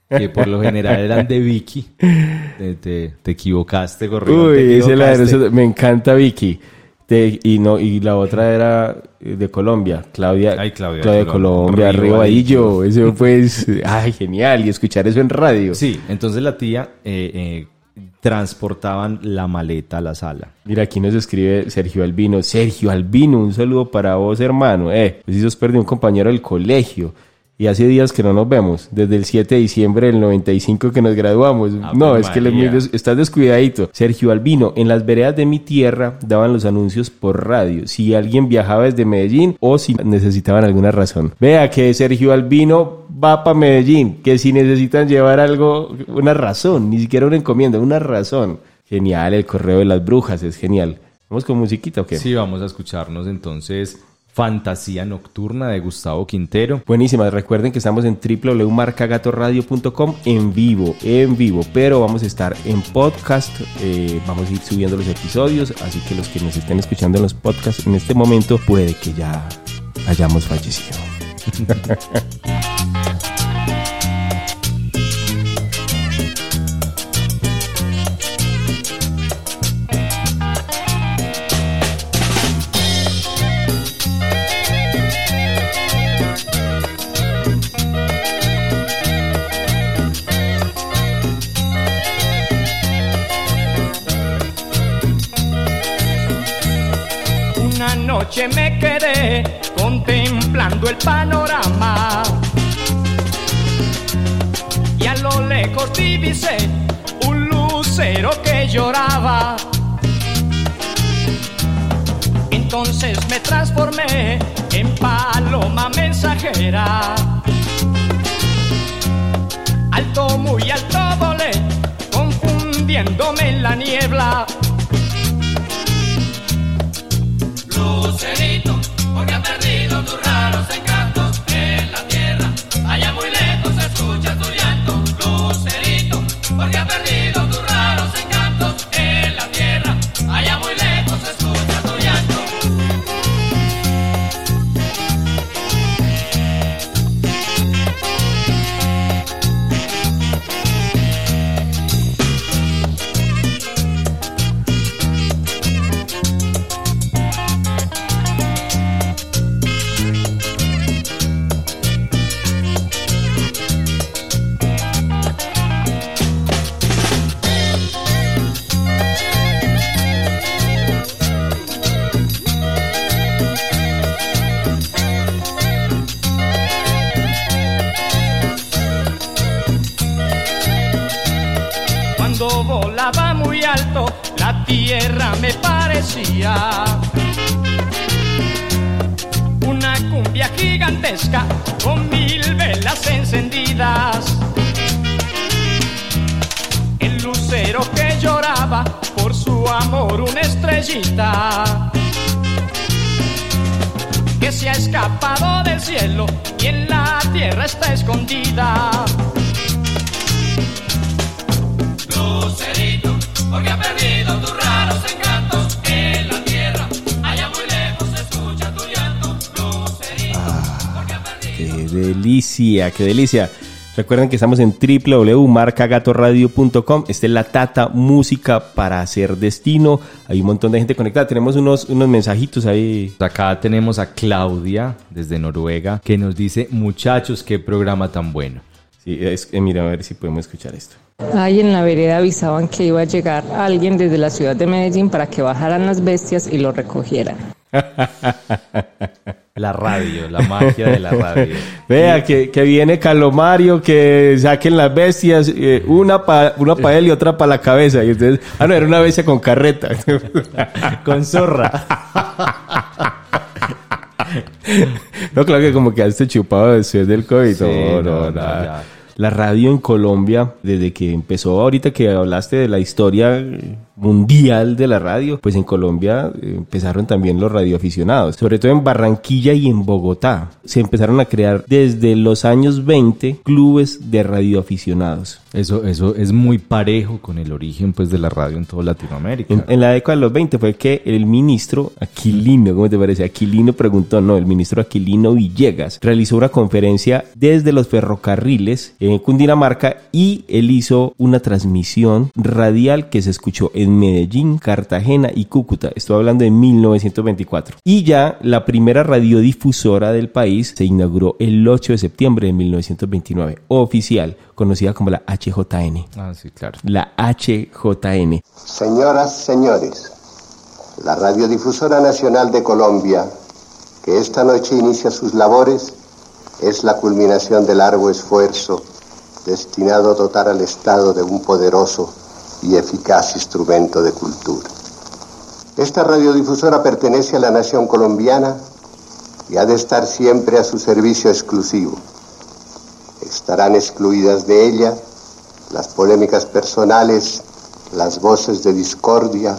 [0.10, 5.08] que por lo general eran de Vicky, te, te- te equivocaste, te Uy, es la
[5.08, 5.24] de equivocaste.
[5.24, 5.52] nosotros.
[5.52, 6.60] me encanta Vicky.
[7.10, 11.92] Y no y la otra era de Colombia, Claudia, Ay, Claudia de Colombia, Colombia.
[11.92, 12.84] Río Río Vadillo.
[12.84, 14.66] Eso pues, ay, genial.
[14.66, 15.74] Y escuchar eso en radio.
[15.74, 17.68] Sí, entonces la tía eh, eh,
[18.20, 20.50] transportaban la maleta a la sala.
[20.66, 22.42] Mira, aquí nos escribe Sergio Albino.
[22.44, 24.92] Sergio Albino, un saludo para vos, hermano.
[24.92, 27.14] Eh, pues si sos perdió un compañero del colegio.
[27.60, 31.02] Y hace días que no nos vemos, desde el 7 de diciembre del 95 que
[31.02, 31.72] nos graduamos.
[31.82, 33.90] Ave no, es que des- estás descuidadito.
[33.94, 37.88] Sergio Albino, en las veredas de mi tierra daban los anuncios por radio.
[37.88, 41.34] Si alguien viajaba desde Medellín o si necesitaban alguna razón.
[41.40, 47.00] Vea que Sergio Albino va para Medellín, que si necesitan llevar algo, una razón, ni
[47.00, 48.60] siquiera una encomienda, una razón.
[48.88, 51.00] Genial, el correo de las brujas, es genial.
[51.28, 52.18] ¿Vamos con musiquita o qué?
[52.20, 54.00] Sí, vamos a escucharnos entonces
[54.38, 56.84] Fantasía Nocturna de Gustavo Quintero.
[56.86, 62.84] Buenísimas, recuerden que estamos en www.marcagatoradio.com en vivo, en vivo, pero vamos a estar en
[62.84, 63.50] podcast,
[63.82, 67.24] eh, vamos a ir subiendo los episodios, así que los que nos estén escuchando en
[67.24, 69.50] los podcasts en este momento puede que ya
[70.08, 71.00] hayamos fallecido.
[98.28, 99.44] noche me quedé
[99.78, 102.24] contemplando el panorama
[105.00, 106.58] y a lo lejos divisé
[107.26, 109.56] un lucero que lloraba.
[112.52, 114.40] Entonces me transformé
[114.74, 117.16] en paloma mensajera.
[119.92, 121.52] Alto, muy alto volé,
[122.12, 124.46] confundiéndome en la niebla.
[127.78, 128.80] Lucerito,
[129.14, 132.52] porque ha perdido tus raros encantos en la tierra.
[132.88, 134.57] Allá muy lejos se escucha tu
[200.88, 201.92] estrellita
[204.40, 206.26] que se ha escapado del cielo
[206.60, 209.06] y en la tierra está escondida.
[212.16, 213.18] Lucerito,
[213.50, 216.88] porque ha perdido tus raros encantos en la tierra.
[217.24, 219.38] Allá muy lejos se escucha tu llanto.
[219.58, 220.40] Lucerito,
[220.96, 221.76] porque ha perdido.
[221.76, 223.52] Qué delicia, qué delicia.
[223.98, 227.06] Recuerden que estamos en www.marcagatoradio.com.
[227.08, 230.00] Esta es la Tata Música para hacer destino.
[230.28, 231.26] Hay un montón de gente conectada.
[231.26, 233.16] Tenemos unos, unos mensajitos ahí.
[233.20, 238.62] Acá tenemos a Claudia desde Noruega que nos dice, muchachos, qué programa tan bueno.
[239.04, 240.96] Sí, es- eh, mira, a ver si podemos escuchar esto.
[241.34, 245.10] Ahí en la vereda avisaban que iba a llegar alguien desde la ciudad de Medellín
[245.10, 247.36] para que bajaran las bestias y lo recogieran.
[249.58, 251.56] La radio, la magia de la radio.
[251.90, 257.08] Vea, que, que viene Calomario, que saquen las bestias, eh, una para una pa él
[257.08, 258.04] y otra para la cabeza.
[258.04, 259.90] Y entonces, ah, no, era una bestia con carreta.
[261.04, 261.72] Con zorra.
[265.36, 267.56] no, claro que como quedaste chupado después del COVID.
[267.56, 268.64] Sí, no, no, no, no, nada.
[268.64, 268.84] ya.
[269.16, 273.44] La radio en Colombia, desde que empezó ahorita que hablaste de la historia
[273.98, 278.84] mundial de la radio, pues en Colombia eh, empezaron también los radioaficionados, sobre todo en
[278.84, 280.52] Barranquilla y en Bogotá.
[280.64, 285.42] Se empezaron a crear desde los años 20 clubes de radioaficionados.
[285.54, 289.54] Eso, eso es muy parejo con el origen pues de la radio en toda Latinoamérica.
[289.54, 293.24] En, en la década de los 20 fue que el ministro Aquilino, ¿cómo te parece?
[293.24, 299.98] Aquilino preguntó, no, el ministro Aquilino Villegas realizó una conferencia desde los ferrocarriles en Cundinamarca
[300.12, 305.92] y él hizo una transmisión radial que se escuchó en Medellín, Cartagena y Cúcuta.
[305.96, 307.78] Estoy hablando de 1924.
[307.84, 313.62] Y ya la primera radiodifusora del país se inauguró el 8 de septiembre de 1929,
[313.68, 316.06] oficial, conocida como la HJN.
[316.18, 316.80] Ah, sí, claro.
[316.84, 318.42] La HJN.
[318.56, 320.12] Señoras, señores,
[321.04, 323.26] la Radiodifusora Nacional de Colombia,
[324.04, 325.94] que esta noche inicia sus labores,
[326.62, 328.82] es la culminación del largo esfuerzo
[329.46, 332.14] destinado a dotar al Estado de un poderoso
[332.62, 334.70] y eficaz instrumento de cultura.
[335.78, 338.58] Esta radiodifusora pertenece a la nación colombiana
[339.50, 341.96] y ha de estar siempre a su servicio exclusivo.
[343.22, 344.96] Estarán excluidas de ella
[345.72, 347.44] las polémicas personales,
[347.94, 349.58] las voces de discordia,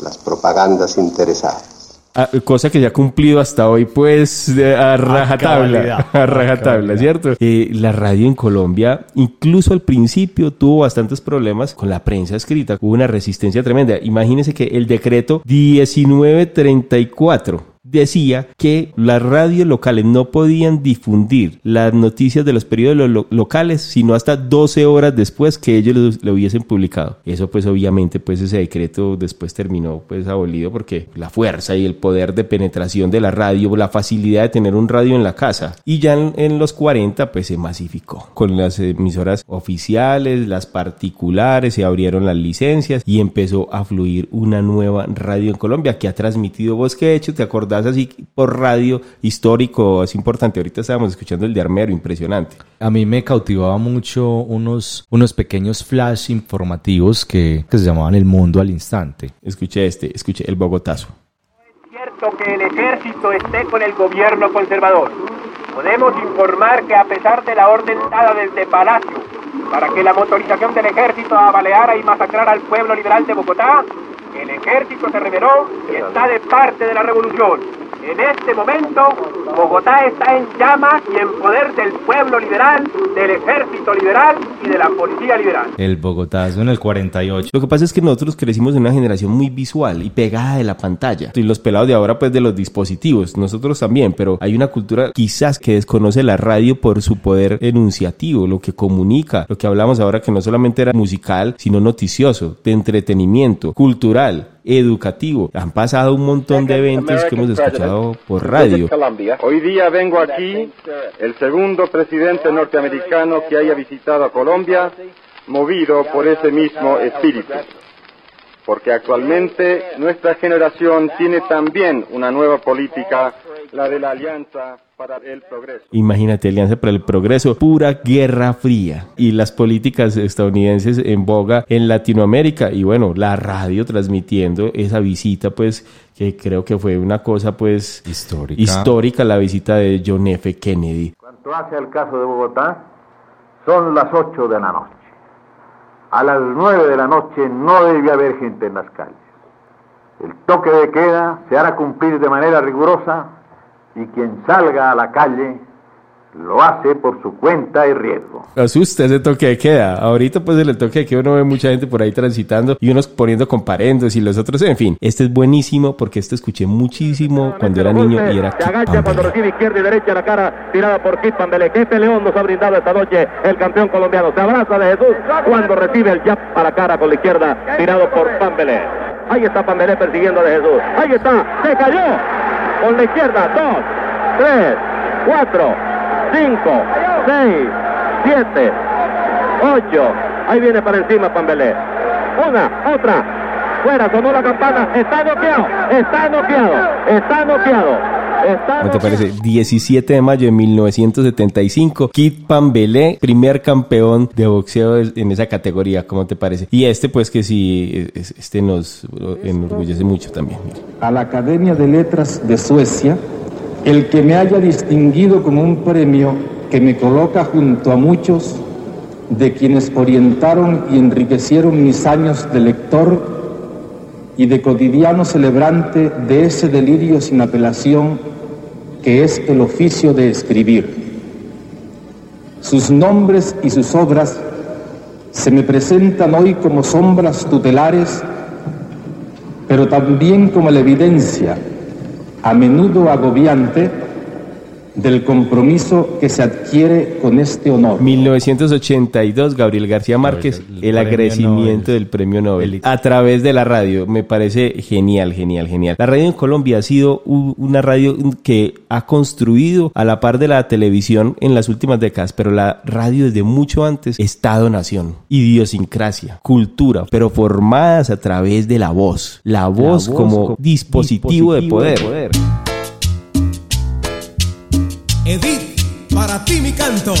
[0.00, 1.73] las propagandas interesadas.
[2.16, 5.36] Ah, cosa que se ha cumplido hasta hoy, pues, a rajatabla.
[5.36, 6.06] cabalidad.
[6.12, 7.32] A rajatabla, ¿cierto?
[7.40, 12.78] Eh, la radio en Colombia, incluso al principio, tuvo bastantes problemas con la prensa escrita.
[12.80, 13.98] Hubo una resistencia tremenda.
[14.00, 22.44] Imagínense que el decreto 1934 decía que las radios locales no podían difundir las noticias
[22.44, 27.18] de los periódicos lo- locales sino hasta 12 horas después que ellos lo, hubiesen publicado.
[27.24, 31.94] Eso pues obviamente pues ese decreto después terminó pues abolido porque la fuerza y el
[31.94, 35.76] poder de penetración de la radio, la facilidad de tener un radio en la casa.
[35.84, 41.84] Y ya en, los 40 pues se masificó con las emisoras oficiales, las particulares, se
[41.84, 46.76] abrieron las licencias y empezó a fluir una nueva radio en Colombia que ha transmitido
[46.76, 50.60] vos que de hecho te acordás así por radio histórico, es importante.
[50.60, 52.56] Ahorita estábamos escuchando el de Armero, impresionante.
[52.80, 58.24] A mí me cautivaba mucho unos, unos pequeños flash informativos que, que se llamaban El
[58.24, 59.30] Mundo al Instante.
[59.42, 61.08] Escuché este, escuché el Bogotazo.
[61.90, 65.10] cierto que el ejército esté con el gobierno conservador.
[65.74, 69.34] Podemos informar que a pesar de la orden dada desde Palacio
[69.70, 73.84] para que la motorización del ejército abaleara y masacrara al pueblo liberal de Bogotá,
[74.40, 77.60] el ejército se rebeló y está de parte de la revolución.
[78.06, 79.00] En este momento,
[79.56, 84.76] Bogotá está en llamas y en poder del pueblo liberal, del ejército liberal y de
[84.76, 85.70] la policía liberal.
[85.78, 87.48] El Bogotazo en el 48.
[87.50, 90.64] Lo que pasa es que nosotros crecimos en una generación muy visual y pegada de
[90.64, 91.32] la pantalla.
[91.34, 93.38] Y los pelados de ahora, pues, de los dispositivos.
[93.38, 98.46] Nosotros también, pero hay una cultura quizás que desconoce la radio por su poder enunciativo,
[98.46, 102.72] lo que comunica, lo que hablamos ahora que no solamente era musical, sino noticioso, de
[102.72, 105.50] entretenimiento, cultural, educativo.
[105.52, 108.88] Han pasado un montón de eventos que hemos escuchado por radio.
[109.40, 110.70] Hoy día vengo aquí,
[111.18, 114.90] el segundo presidente norteamericano que haya visitado a Colombia,
[115.46, 117.52] movido por ese mismo espíritu.
[118.64, 123.34] Porque actualmente nuestra generación tiene también una nueva política,
[123.72, 125.84] la de la Alianza para el Progreso.
[125.92, 129.06] Imagínate, Alianza para el Progreso, pura guerra fría.
[129.16, 132.70] Y las políticas estadounidenses en boga en Latinoamérica.
[132.70, 138.02] Y bueno, la radio transmitiendo esa visita, pues, que creo que fue una cosa, pues,
[138.06, 138.60] histórica.
[138.60, 140.58] Histórica, la visita de John F.
[140.58, 141.14] Kennedy.
[141.18, 142.84] Cuanto hace al caso de Bogotá,
[143.66, 144.94] son las 8 de la noche.
[146.10, 149.16] A las 9 de la noche no debe haber gente en las calles.
[150.22, 153.26] El toque de queda se hará cumplir de manera rigurosa
[153.96, 155.58] y quien salga a la calle
[156.34, 158.44] lo hace por su cuenta y riesgo.
[158.56, 159.94] Asusta ese toque de queda.
[159.94, 163.06] Ahorita pues el toque de queda uno ve mucha gente por ahí transitando y unos
[163.06, 164.96] poniendo comparendos y los otros, en fin.
[165.00, 169.22] Este es buenísimo porque este escuché muchísimo cuando era niño y era Se agacha cuando
[169.22, 171.70] recibe izquierda y derecha la cara tirada por Kit Pambelé.
[171.70, 174.32] Que este león nos ha brindado esta noche el campeón colombiano.
[174.34, 175.16] Se abraza de Jesús
[175.46, 178.80] cuando recibe el jab a la cara con la izquierda tirado por Pambelé.
[179.28, 180.80] Ahí está Pambelé persiguiendo de Jesús.
[180.96, 182.43] Ahí está, se cayó.
[182.84, 183.76] Con la izquierda, dos,
[184.36, 184.76] tres,
[185.24, 185.74] cuatro,
[186.34, 186.82] cinco,
[187.24, 187.66] seis,
[188.24, 188.72] siete,
[189.62, 190.12] ocho.
[190.46, 191.74] Ahí viene para encima Pambelé.
[192.46, 193.24] Una, otra.
[193.84, 194.88] Fuera, sonó la campana.
[194.94, 196.74] Está noqueado, está noqueado,
[197.06, 197.98] está noqueado.
[198.80, 199.32] ¿Cómo te parece?
[199.42, 206.26] 17 de mayo de 1975, Kid Pambelé, primer campeón de boxeo en esa categoría, ¿cómo
[206.26, 206.68] te parece?
[206.70, 209.06] Y este pues que sí, es- este nos
[209.42, 210.58] enorgullece mucho también.
[211.00, 213.16] a la Academia de Letras de Suecia
[213.84, 216.32] el que me haya distinguido con un premio
[216.70, 218.56] que me coloca junto a muchos
[219.30, 223.34] de quienes orientaron y enriquecieron mis años de lector
[224.36, 228.18] y de cotidiano celebrante de ese delirio sin apelación
[229.04, 231.04] que es el oficio de escribir.
[232.60, 234.40] Sus nombres y sus obras
[235.30, 238.22] se me presentan hoy como sombras tutelares
[239.68, 241.56] pero también como la evidencia,
[242.42, 243.90] a menudo agobiante,
[244.94, 248.00] del compromiso que se adquiere con este honor.
[248.00, 254.06] 1982, Gabriel García Márquez, el, premio agradecimiento del premio Nobel a través de la radio.
[254.06, 255.96] Me parece genial, genial, genial.
[255.98, 260.48] La radio en Colombia ha sido una radio que ha construido a la par de
[260.48, 267.06] la televisión en las últimas décadas, pero la radio desde mucho antes, Estado-Nación, idiosincrasia, cultura,
[267.10, 269.40] pero formadas a través de la voz.
[269.44, 272.30] La voz, voz como, como dispositivo, de dispositivo de poder.
[272.30, 272.73] poder.
[275.26, 277.14] Edith, para ti mi canto.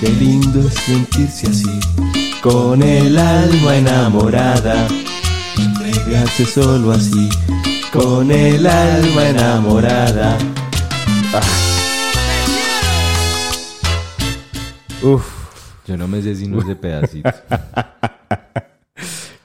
[0.00, 1.80] Qué lindo es sentirse así,
[2.40, 4.86] con el alma enamorada
[5.58, 7.28] Entregarse solo así,
[7.92, 10.38] con el alma enamorada.
[11.34, 11.40] Ah.
[15.02, 15.26] Uf.
[15.86, 17.28] Yo no me sé si no es de pedacito.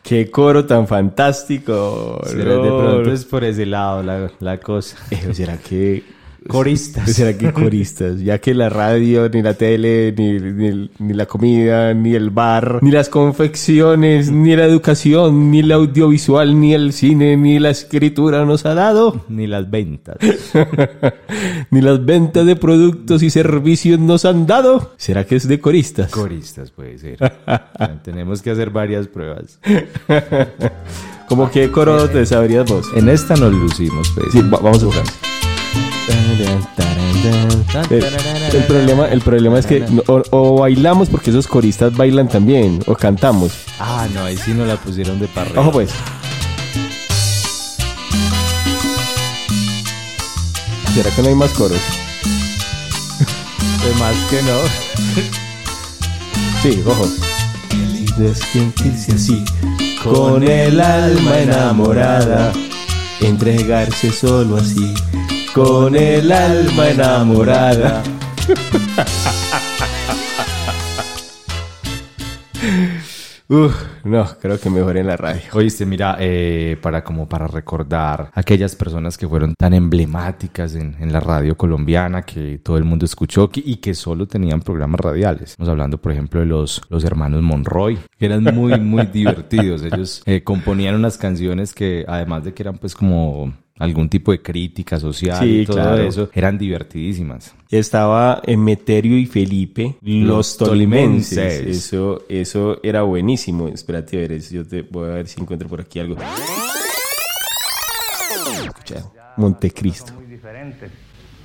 [0.03, 2.21] Qué coro tan fantástico.
[2.27, 4.97] Será de pronto es por ese lado la, la cosa.
[5.09, 6.03] Eh, ¿Será que
[6.47, 7.09] Coristas.
[7.11, 8.19] ¿Será que coristas?
[8.19, 12.79] Ya que la radio, ni la tele, ni, ni- ni la comida, ni el bar,
[12.81, 18.45] ni las confecciones, ni la educación, ni el audiovisual, ni el cine, ni la escritura
[18.45, 19.23] nos ha dado.
[19.29, 20.17] Ni las ventas.
[21.71, 24.91] ni las ventas de productos y servicios nos han dado.
[24.97, 26.11] ¿Será que es de coristas?
[26.11, 27.17] Coristas puede ser.
[28.03, 29.59] Tenemos que hacer varias pruebas.
[31.29, 32.85] ¿Cómo qué coro te sabrías vos?
[32.95, 34.27] En esta nos lucimos, pues.
[34.31, 35.03] Sí, vamos a jugar.
[37.89, 38.03] El,
[38.55, 42.79] el problema, el problema es que no- o, o bailamos porque esos coristas bailan también,
[42.87, 43.51] o cantamos.
[43.79, 45.59] Ah, no, ahí sí nos la pusieron de parrilla.
[45.61, 45.89] Ojo pues.
[50.93, 51.79] ¿Será que no hay más coros?
[53.81, 54.59] Pues más que no.
[56.61, 57.07] Sí, ojo.
[58.17, 59.43] De sentirse así,
[60.03, 62.53] con el alma enamorada,
[63.21, 64.93] entregarse solo así,
[65.53, 68.03] con el alma enamorada.
[73.49, 73.75] Uf,
[74.05, 75.41] no, creo que mejor en la radio.
[75.53, 81.11] Oíste, mira, eh, para como para recordar aquellas personas que fueron tan emblemáticas en, en
[81.11, 85.51] la radio colombiana que todo el mundo escuchó que- y que solo tenían programas radiales.
[85.51, 89.83] Estamos hablando, por ejemplo, de los, los hermanos Monroy, que eran muy, muy divertidos.
[89.83, 94.41] Ellos eh, componían unas canciones que, además de que eran pues como algún tipo de
[94.41, 95.97] crítica social Sí, y todo claro.
[96.03, 97.53] eso, eran divertidísimas.
[97.69, 101.37] Estaba Emeterio y Felipe, los, Los tolimenses.
[101.37, 101.77] tolimenses.
[101.85, 103.67] Eso, eso era buenísimo.
[103.67, 106.15] Espérate a ver, yo te voy a ver si encuentro por aquí algo.
[108.63, 109.03] Escucha,
[109.37, 110.13] Montecristo.
[110.13, 110.91] muy diferentes.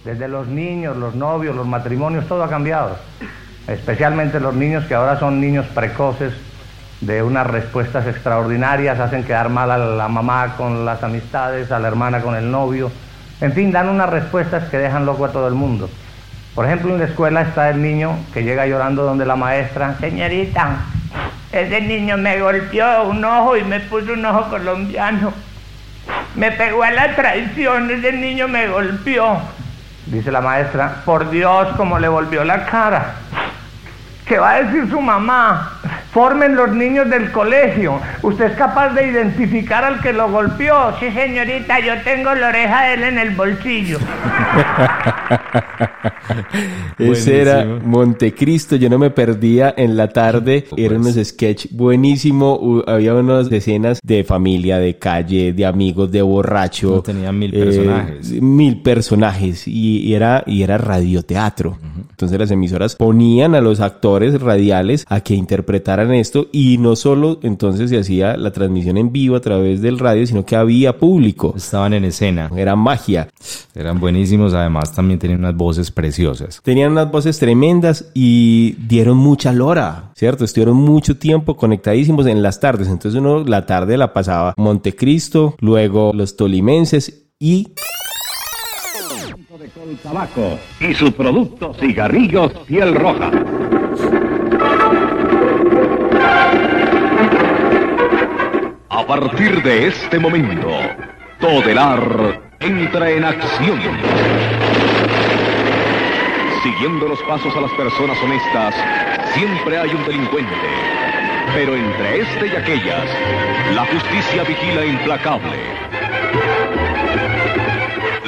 [0.04, 2.96] Desde los niños, los novios, los matrimonios, todo ha cambiado.
[3.66, 6.32] Especialmente los niños que ahora son niños precoces,
[7.00, 11.88] de unas respuestas extraordinarias, hacen quedar mal a la mamá con las amistades, a la
[11.88, 12.90] hermana con el novio.
[13.40, 15.88] En fin, dan unas respuestas que dejan loco a todo el mundo.
[16.54, 19.94] Por ejemplo, en la escuela está el niño que llega llorando donde la maestra.
[20.00, 20.78] Señorita,
[21.52, 25.32] ese niño me golpeó un ojo y me puso un ojo colombiano.
[26.34, 29.38] Me pegó a la traición, ese niño me golpeó.
[30.06, 33.14] Dice la maestra, por Dios, cómo le volvió la cara.
[34.28, 35.72] ¿Qué va a decir su mamá?
[36.12, 37.98] Formen los niños del colegio.
[38.22, 40.92] ¿Usted es capaz de identificar al que lo golpeó?
[41.00, 43.98] Sí, señorita, yo tengo la oreja de él en el bolsillo.
[46.98, 47.64] Ese era.
[47.64, 54.00] Montecristo, yo no me perdía en la tarde, eran unos sketch buenísimo, había unas escenas
[54.02, 56.96] de familia, de calle, de amigos, de borracho.
[56.96, 58.42] No, tenían mil eh, personajes.
[58.42, 61.78] mil personajes y, y era, y era radioteatro.
[62.10, 67.38] Entonces las emisoras ponían a los actores radiales a que interpretaran esto y no solo
[67.42, 71.54] entonces se hacía la transmisión en vivo a través del radio, sino que había público.
[71.56, 72.50] Estaban en escena.
[72.56, 73.28] Era magia.
[73.74, 76.60] Eran buenísimos, además también tenían unas voces preciosas.
[76.62, 80.44] Tenían unas voces tremendas y dieron mucha lora, ¿cierto?
[80.44, 82.88] Estuvieron mucho tiempo conectadísimos en las tardes.
[82.88, 87.72] Entonces uno la tarde la pasaba Montecristo, luego los tolimenses y
[90.02, 93.30] Tabaco y sus productos cigarrillos piel roja.
[98.88, 100.70] A partir de este momento,
[101.40, 103.80] Todelar entra en acción.
[106.62, 108.74] Siguiendo los pasos a las personas honestas,
[109.34, 110.52] siempre hay un delincuente.
[111.54, 113.08] Pero entre este y aquellas,
[113.74, 115.87] la justicia vigila implacable.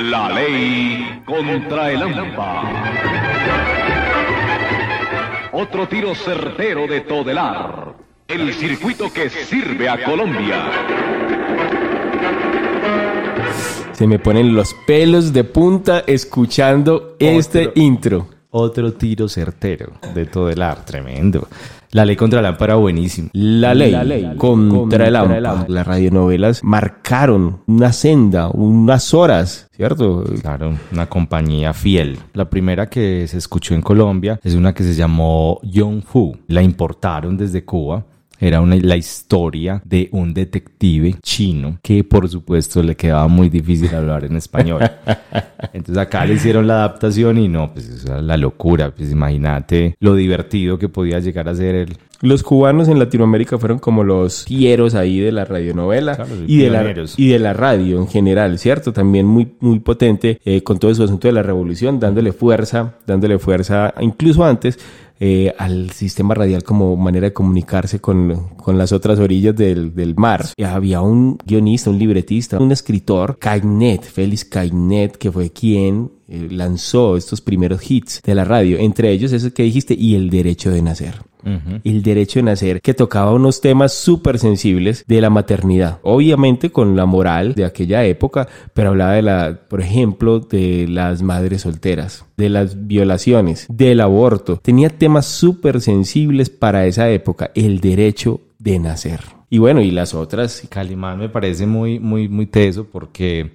[0.03, 2.63] La ley contra el AMPA.
[5.53, 7.95] Otro tiro certero de Todelar.
[8.27, 10.71] El circuito que sirve a Colombia.
[14.01, 18.29] se me ponen los pelos de punta escuchando este intro.
[18.49, 21.47] Otro tiro certero de todo el arte, tremendo.
[21.93, 23.31] La ley contra la lámpara, buenísimo.
[23.33, 23.93] La ley,
[24.37, 25.65] contra, el AMPA.
[25.67, 30.23] Las radionovelas marcaron una senda, unas horas, ¿cierto?
[30.41, 32.19] Claro, una compañía fiel.
[32.33, 36.37] La primera que se escuchó en Colombia es una que se llamó Yong Fu.
[36.47, 38.05] La importaron desde Cuba.
[38.41, 43.95] Era una, la historia de un detective chino que por supuesto le quedaba muy difícil
[43.95, 44.83] hablar en español.
[45.75, 48.91] Entonces acá le hicieron la adaptación y no, pues era la locura.
[48.95, 53.79] Pues imagínate lo divertido que podía llegar a ser el, Los cubanos en Latinoamérica fueron
[53.79, 57.99] como los fieros ahí de la radionovela Claro, y, de la, y de la radio
[57.99, 58.93] en general, ¿cierto?
[58.93, 63.39] También muy, muy potente eh, con todo su asunto de la revolución, dándole fuerza, dándole
[63.39, 64.79] fuerza, incluso antes,
[65.21, 70.17] eh, al sistema radial como manera de comunicarse con, con las otras orillas del, del
[70.17, 70.47] mar.
[70.57, 76.49] Y había un guionista, un libretista, un escritor, Cainet, Félix Cainet, que fue quien eh,
[76.51, 80.71] lanzó estos primeros hits de la radio, entre ellos ese que dijiste, y El Derecho
[80.71, 81.31] de Nacer
[81.85, 85.99] el derecho de nacer, que tocaba unos temas súper sensibles de la maternidad.
[86.03, 91.23] Obviamente con la moral de aquella época, pero hablaba de la, por ejemplo, de las
[91.23, 94.59] madres solteras, de las violaciones, del aborto.
[94.59, 99.21] Tenía temas súper sensibles para esa época, el derecho de nacer.
[99.53, 100.63] Y bueno, y las otras.
[100.69, 103.51] Calimán me parece muy, muy, muy teso porque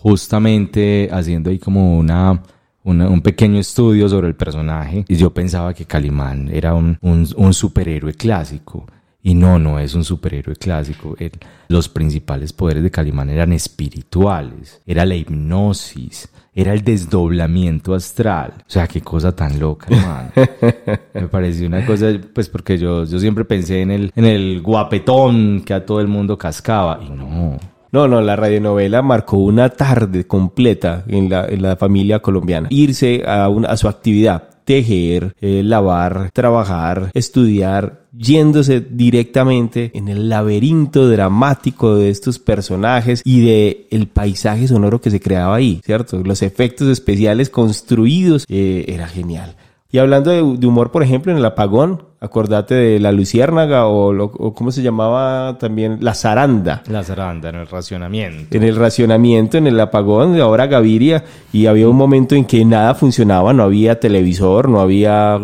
[0.00, 2.42] justamente haciendo ahí como una,
[2.84, 7.26] una- un pequeño estudio sobre el personaje, y yo pensaba que Calimán era un, un,
[7.36, 8.86] un superhéroe clásico.
[9.20, 11.14] Y no, no es un superhéroe clásico.
[11.18, 11.32] El-
[11.68, 18.54] los principales poderes de Calimán eran espirituales, era la hipnosis, era el desdoblamiento astral.
[18.60, 20.30] O sea, qué cosa tan loca, hermano.
[21.14, 25.62] Me pareció una cosa, pues porque yo, yo siempre pensé en el, en el guapetón
[25.64, 27.00] que a todo el mundo cascaba.
[27.04, 27.58] Y no.
[27.92, 32.68] No, no, la radionovela marcó una tarde completa en la, en la familia colombiana.
[32.70, 41.08] Irse a, a su actividad, tejer, eh, lavar, trabajar, estudiar, yéndose directamente en el laberinto
[41.08, 46.22] dramático de estos personajes y de el paisaje sonoro que se creaba ahí, ¿cierto?
[46.22, 49.56] Los efectos especiales construidos, eh, era genial.
[49.90, 54.12] Y hablando de, de humor, por ejemplo, en el apagón, acordate de la luciérnaga o,
[54.12, 56.82] lo- o cómo se llamaba también la zaranda.
[56.90, 58.54] La zaranda en el racionamiento.
[58.54, 61.24] En el racionamiento, en el apagón de ahora Gaviria,
[61.54, 65.38] y había un momento en que nada funcionaba, no había televisor, no había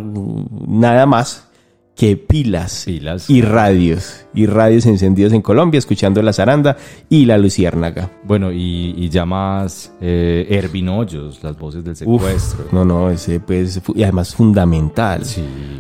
[0.68, 1.48] nada más
[1.96, 2.88] que pilas,
[3.28, 6.76] y radios, y radios encendidos en Colombia, escuchando la zaranda
[7.08, 8.10] y la luciérnaga.
[8.24, 12.64] Bueno, y, y ya más eh, Ervin Hoyos, las voces del Uf, secuestro.
[12.72, 15.22] no, no, ese pues, y además fundamental,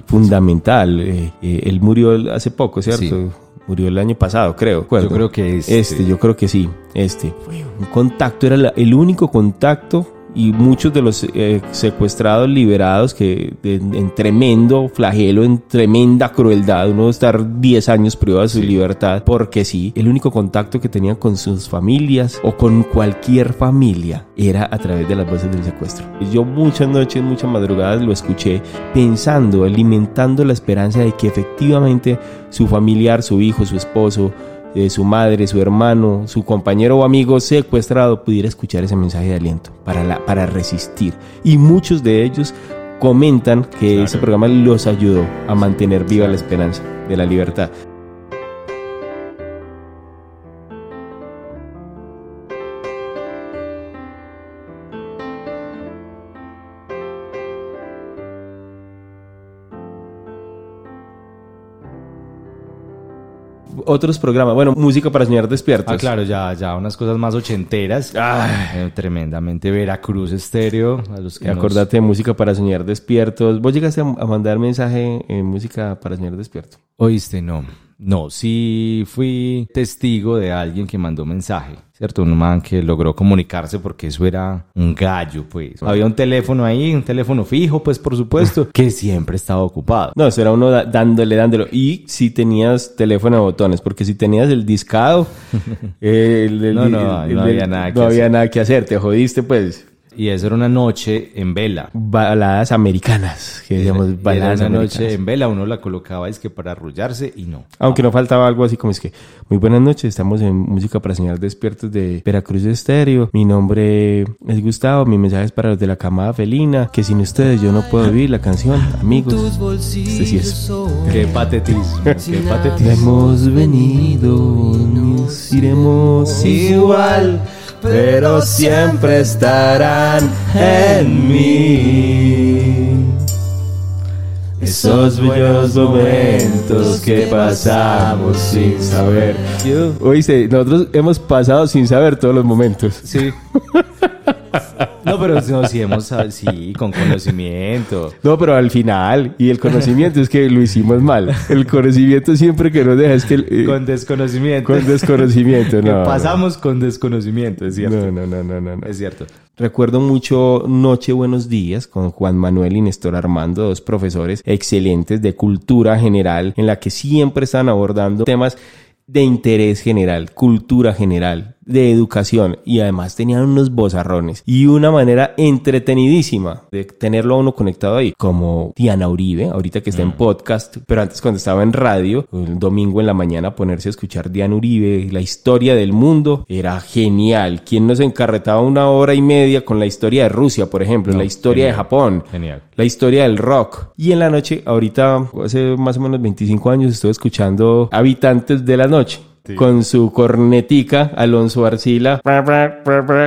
[0.06, 1.00] fundamental.
[1.00, 3.00] eh, eh, él murió hace poco, ¿cierto?
[3.02, 3.26] Sí.
[3.66, 4.86] Murió el año pasado, creo.
[4.90, 5.78] Yo creo que este.
[5.78, 7.32] Este, yo creo que sí, este.
[7.46, 13.14] Fue un contacto, era la- el único contacto y muchos de los eh, secuestrados liberados
[13.14, 19.22] que en tremendo flagelo, en tremenda crueldad, uno estar 10 años privado de su libertad,
[19.24, 24.68] porque sí, el único contacto que tenían con sus familias o con cualquier familia era
[24.70, 26.06] a través de las voces del secuestro.
[26.32, 28.60] Yo muchas noches, muchas madrugadas lo escuché
[28.92, 32.18] pensando, alimentando la esperanza de que efectivamente
[32.50, 34.32] su familiar, su hijo, su esposo,
[34.74, 39.36] eh, su madre, su hermano, su compañero o amigo secuestrado pudiera escuchar ese mensaje de
[39.36, 41.14] aliento para, la, para resistir.
[41.44, 42.54] Y muchos de ellos
[43.00, 47.70] comentan que ese programa los ayudó a mantener viva la esperanza de la libertad.
[63.86, 65.94] Otros programas, bueno, música para soñar despiertos.
[65.94, 68.12] Ah, claro, ya, ya unas cosas más ochenteras.
[68.14, 71.02] Eh, tremendamente Veracruz estéreo.
[71.16, 73.60] A los que Acordate de música para soñar despiertos.
[73.60, 76.78] ¿Vos llegaste a, a mandar mensaje en música para soñar despierto?
[76.96, 77.64] Oíste, no.
[78.06, 82.22] No, sí fui testigo de alguien que mandó mensaje, ¿cierto?
[82.22, 85.82] Un man que logró comunicarse porque eso era un gallo, pues.
[85.82, 90.12] Había un teléfono ahí, un teléfono fijo, pues, por supuesto, que siempre estaba ocupado.
[90.16, 91.66] No, eso era uno da- dándole, dándole.
[91.72, 95.26] Y si tenías teléfono de botones, porque si tenías el discado,
[96.00, 98.98] el- el- No, no, el- no había nada que no había nada que hacer, te
[98.98, 99.86] jodiste, pues.
[100.16, 101.90] Y eso era una noche en vela.
[101.92, 105.00] Baladas americanas, que decíamos Y era baladas una americanas.
[105.00, 107.64] noche en vela, uno la colocaba es que para arrullarse y no.
[107.78, 109.12] Aunque no faltaba algo así como es que,
[109.48, 113.30] muy buenas noches, estamos en Música para Señal Despiertos de Veracruz de Estéreo.
[113.32, 117.20] Mi nombre es Gustavo, mi mensaje es para los de la camada felina, que sin
[117.20, 119.34] ustedes yo no puedo vivir la canción, amigos.
[119.34, 120.70] Este sí es.
[121.12, 122.90] Qué patetismo, qué patetismo.
[122.92, 127.40] Hemos venido, nos iremos igual,
[127.84, 133.04] pero siempre estarán en mí.
[134.60, 139.36] Esos bellos momentos que pasamos sin saber.
[140.00, 142.98] Oíste, nosotros hemos pasado sin saber todos los momentos.
[143.04, 143.30] Sí.
[145.04, 148.12] No, pero no, sí, hemos, sí, con conocimiento.
[148.22, 151.30] No, pero al final, y el conocimiento es que lo hicimos mal.
[151.50, 153.34] El conocimiento siempre que nos deja es que...
[153.34, 154.72] eh, Con desconocimiento.
[154.72, 156.04] Con desconocimiento, Que no.
[156.04, 157.96] pasamos con desconocimiento, es cierto.
[157.96, 158.86] No, no, no, no, no, no.
[158.86, 159.26] Es cierto.
[159.56, 165.34] Recuerdo mucho Noche Buenos Días con Juan Manuel y Néstor Armando, dos profesores excelentes de
[165.34, 168.56] cultura general, en la que siempre están abordando temas
[169.06, 175.34] de interés general, cultura general, de educación y además tenían unos bozarrones y una manera
[175.36, 180.76] entretenidísima de tenerlo a uno conectado ahí, como Diana Uribe, ahorita que está en podcast,
[180.86, 184.54] pero antes cuando estaba en radio, el domingo en la mañana ponerse a escuchar Diana
[184.54, 187.62] Uribe, la historia del mundo, era genial.
[187.64, 191.24] ¿Quién nos encarretaba una hora y media con la historia de Rusia, por ejemplo, la
[191.24, 192.62] historia de Japón, genial.
[192.76, 193.88] la historia del rock?
[193.96, 198.76] Y en la noche, ahorita, hace más o menos 25 años, estuve escuchando Habitantes de
[198.76, 199.20] la Noche.
[199.56, 202.20] Con su cornetica, Alonso Arcila.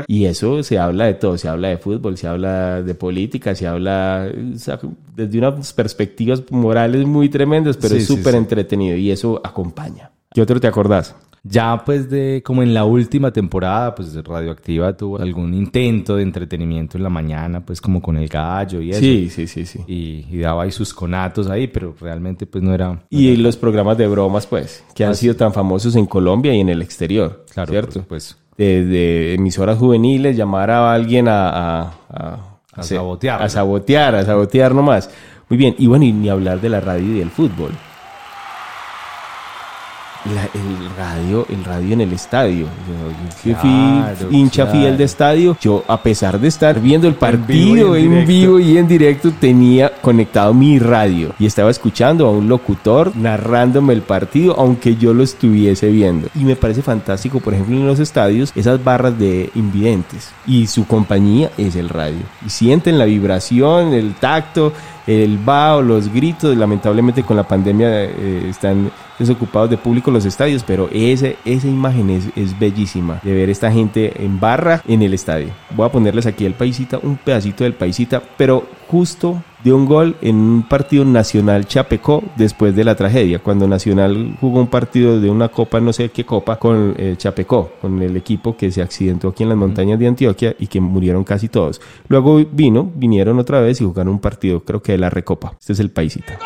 [0.08, 1.38] Y eso se habla de todo.
[1.38, 4.80] Se habla de fútbol, se habla de política, se habla o sea,
[5.16, 8.38] desde unas perspectivas morales muy tremendas, pero Sí, es sí, súper sí.
[8.40, 10.10] entretenido y eso acompaña.
[10.34, 11.16] ¿Qué otro te acordás?
[11.50, 16.98] Ya pues de como en la última temporada, pues Radioactiva tuvo algún intento de entretenimiento
[16.98, 19.00] en la mañana, pues como con el gallo y eso.
[19.00, 19.80] Sí, sí, sí, sí.
[19.88, 23.04] Y, y daba ahí sus conatos ahí, pero realmente pues no era...
[23.10, 25.22] Y los programas de bromas, pues, que han Ah, sí.
[25.22, 27.46] sido tan famosos en Colombia y en el exterior.
[27.54, 28.04] Claro, ¿cierto?
[28.08, 31.50] pues de, de emisoras juveniles, llamar a alguien a,
[32.10, 33.42] a, a, sabotear.
[33.42, 35.10] A sabotear, a sabotear nomás.
[35.50, 37.72] Muy bien, y bueno, y ni hablar de la radio y del fútbol.
[40.34, 42.66] La- el radio, el radio en el estadio.
[43.46, 43.70] Yo, yo fui
[44.32, 44.80] hincha claro.
[44.80, 45.58] fiel de estadio.
[45.62, 48.88] Yo, a pesar de estar viendo el vivo y partido en en vivo y en
[48.88, 54.96] directo, tenía conectado mi radio y estaba escuchando a un locutor narrándome el partido, aunque
[54.96, 56.28] yo lo estuviese viendo.
[56.36, 60.86] Y me parece fantástico, por ejemplo, en los estadios, esas barras de invidentes y su
[60.86, 62.20] compañía es el radio.
[62.46, 64.74] Y sienten la vibración, el tacto,
[65.08, 66.56] el vaho, los gritos.
[66.56, 72.10] Lamentablemente con la pandemia eh, están desocupados de público los estadios, pero ese, esa imagen
[72.10, 75.50] es, es bellísima de ver esta gente en barra en el estadio.
[75.72, 80.16] Voy a ponerles aquí el paisita, un pedacito del paisita, pero justo de un gol
[80.22, 85.30] en un partido Nacional Chapecó después de la tragedia, cuando Nacional jugó un partido de
[85.30, 89.28] una copa, no sé qué copa, con eh, Chapecó, con el equipo que se accidentó
[89.28, 91.82] aquí en las montañas de Antioquia y que murieron casi todos.
[92.08, 95.54] Luego vino, vinieron otra vez y jugaron un partido, creo que de la Recopa.
[95.60, 96.40] Este es el paisita.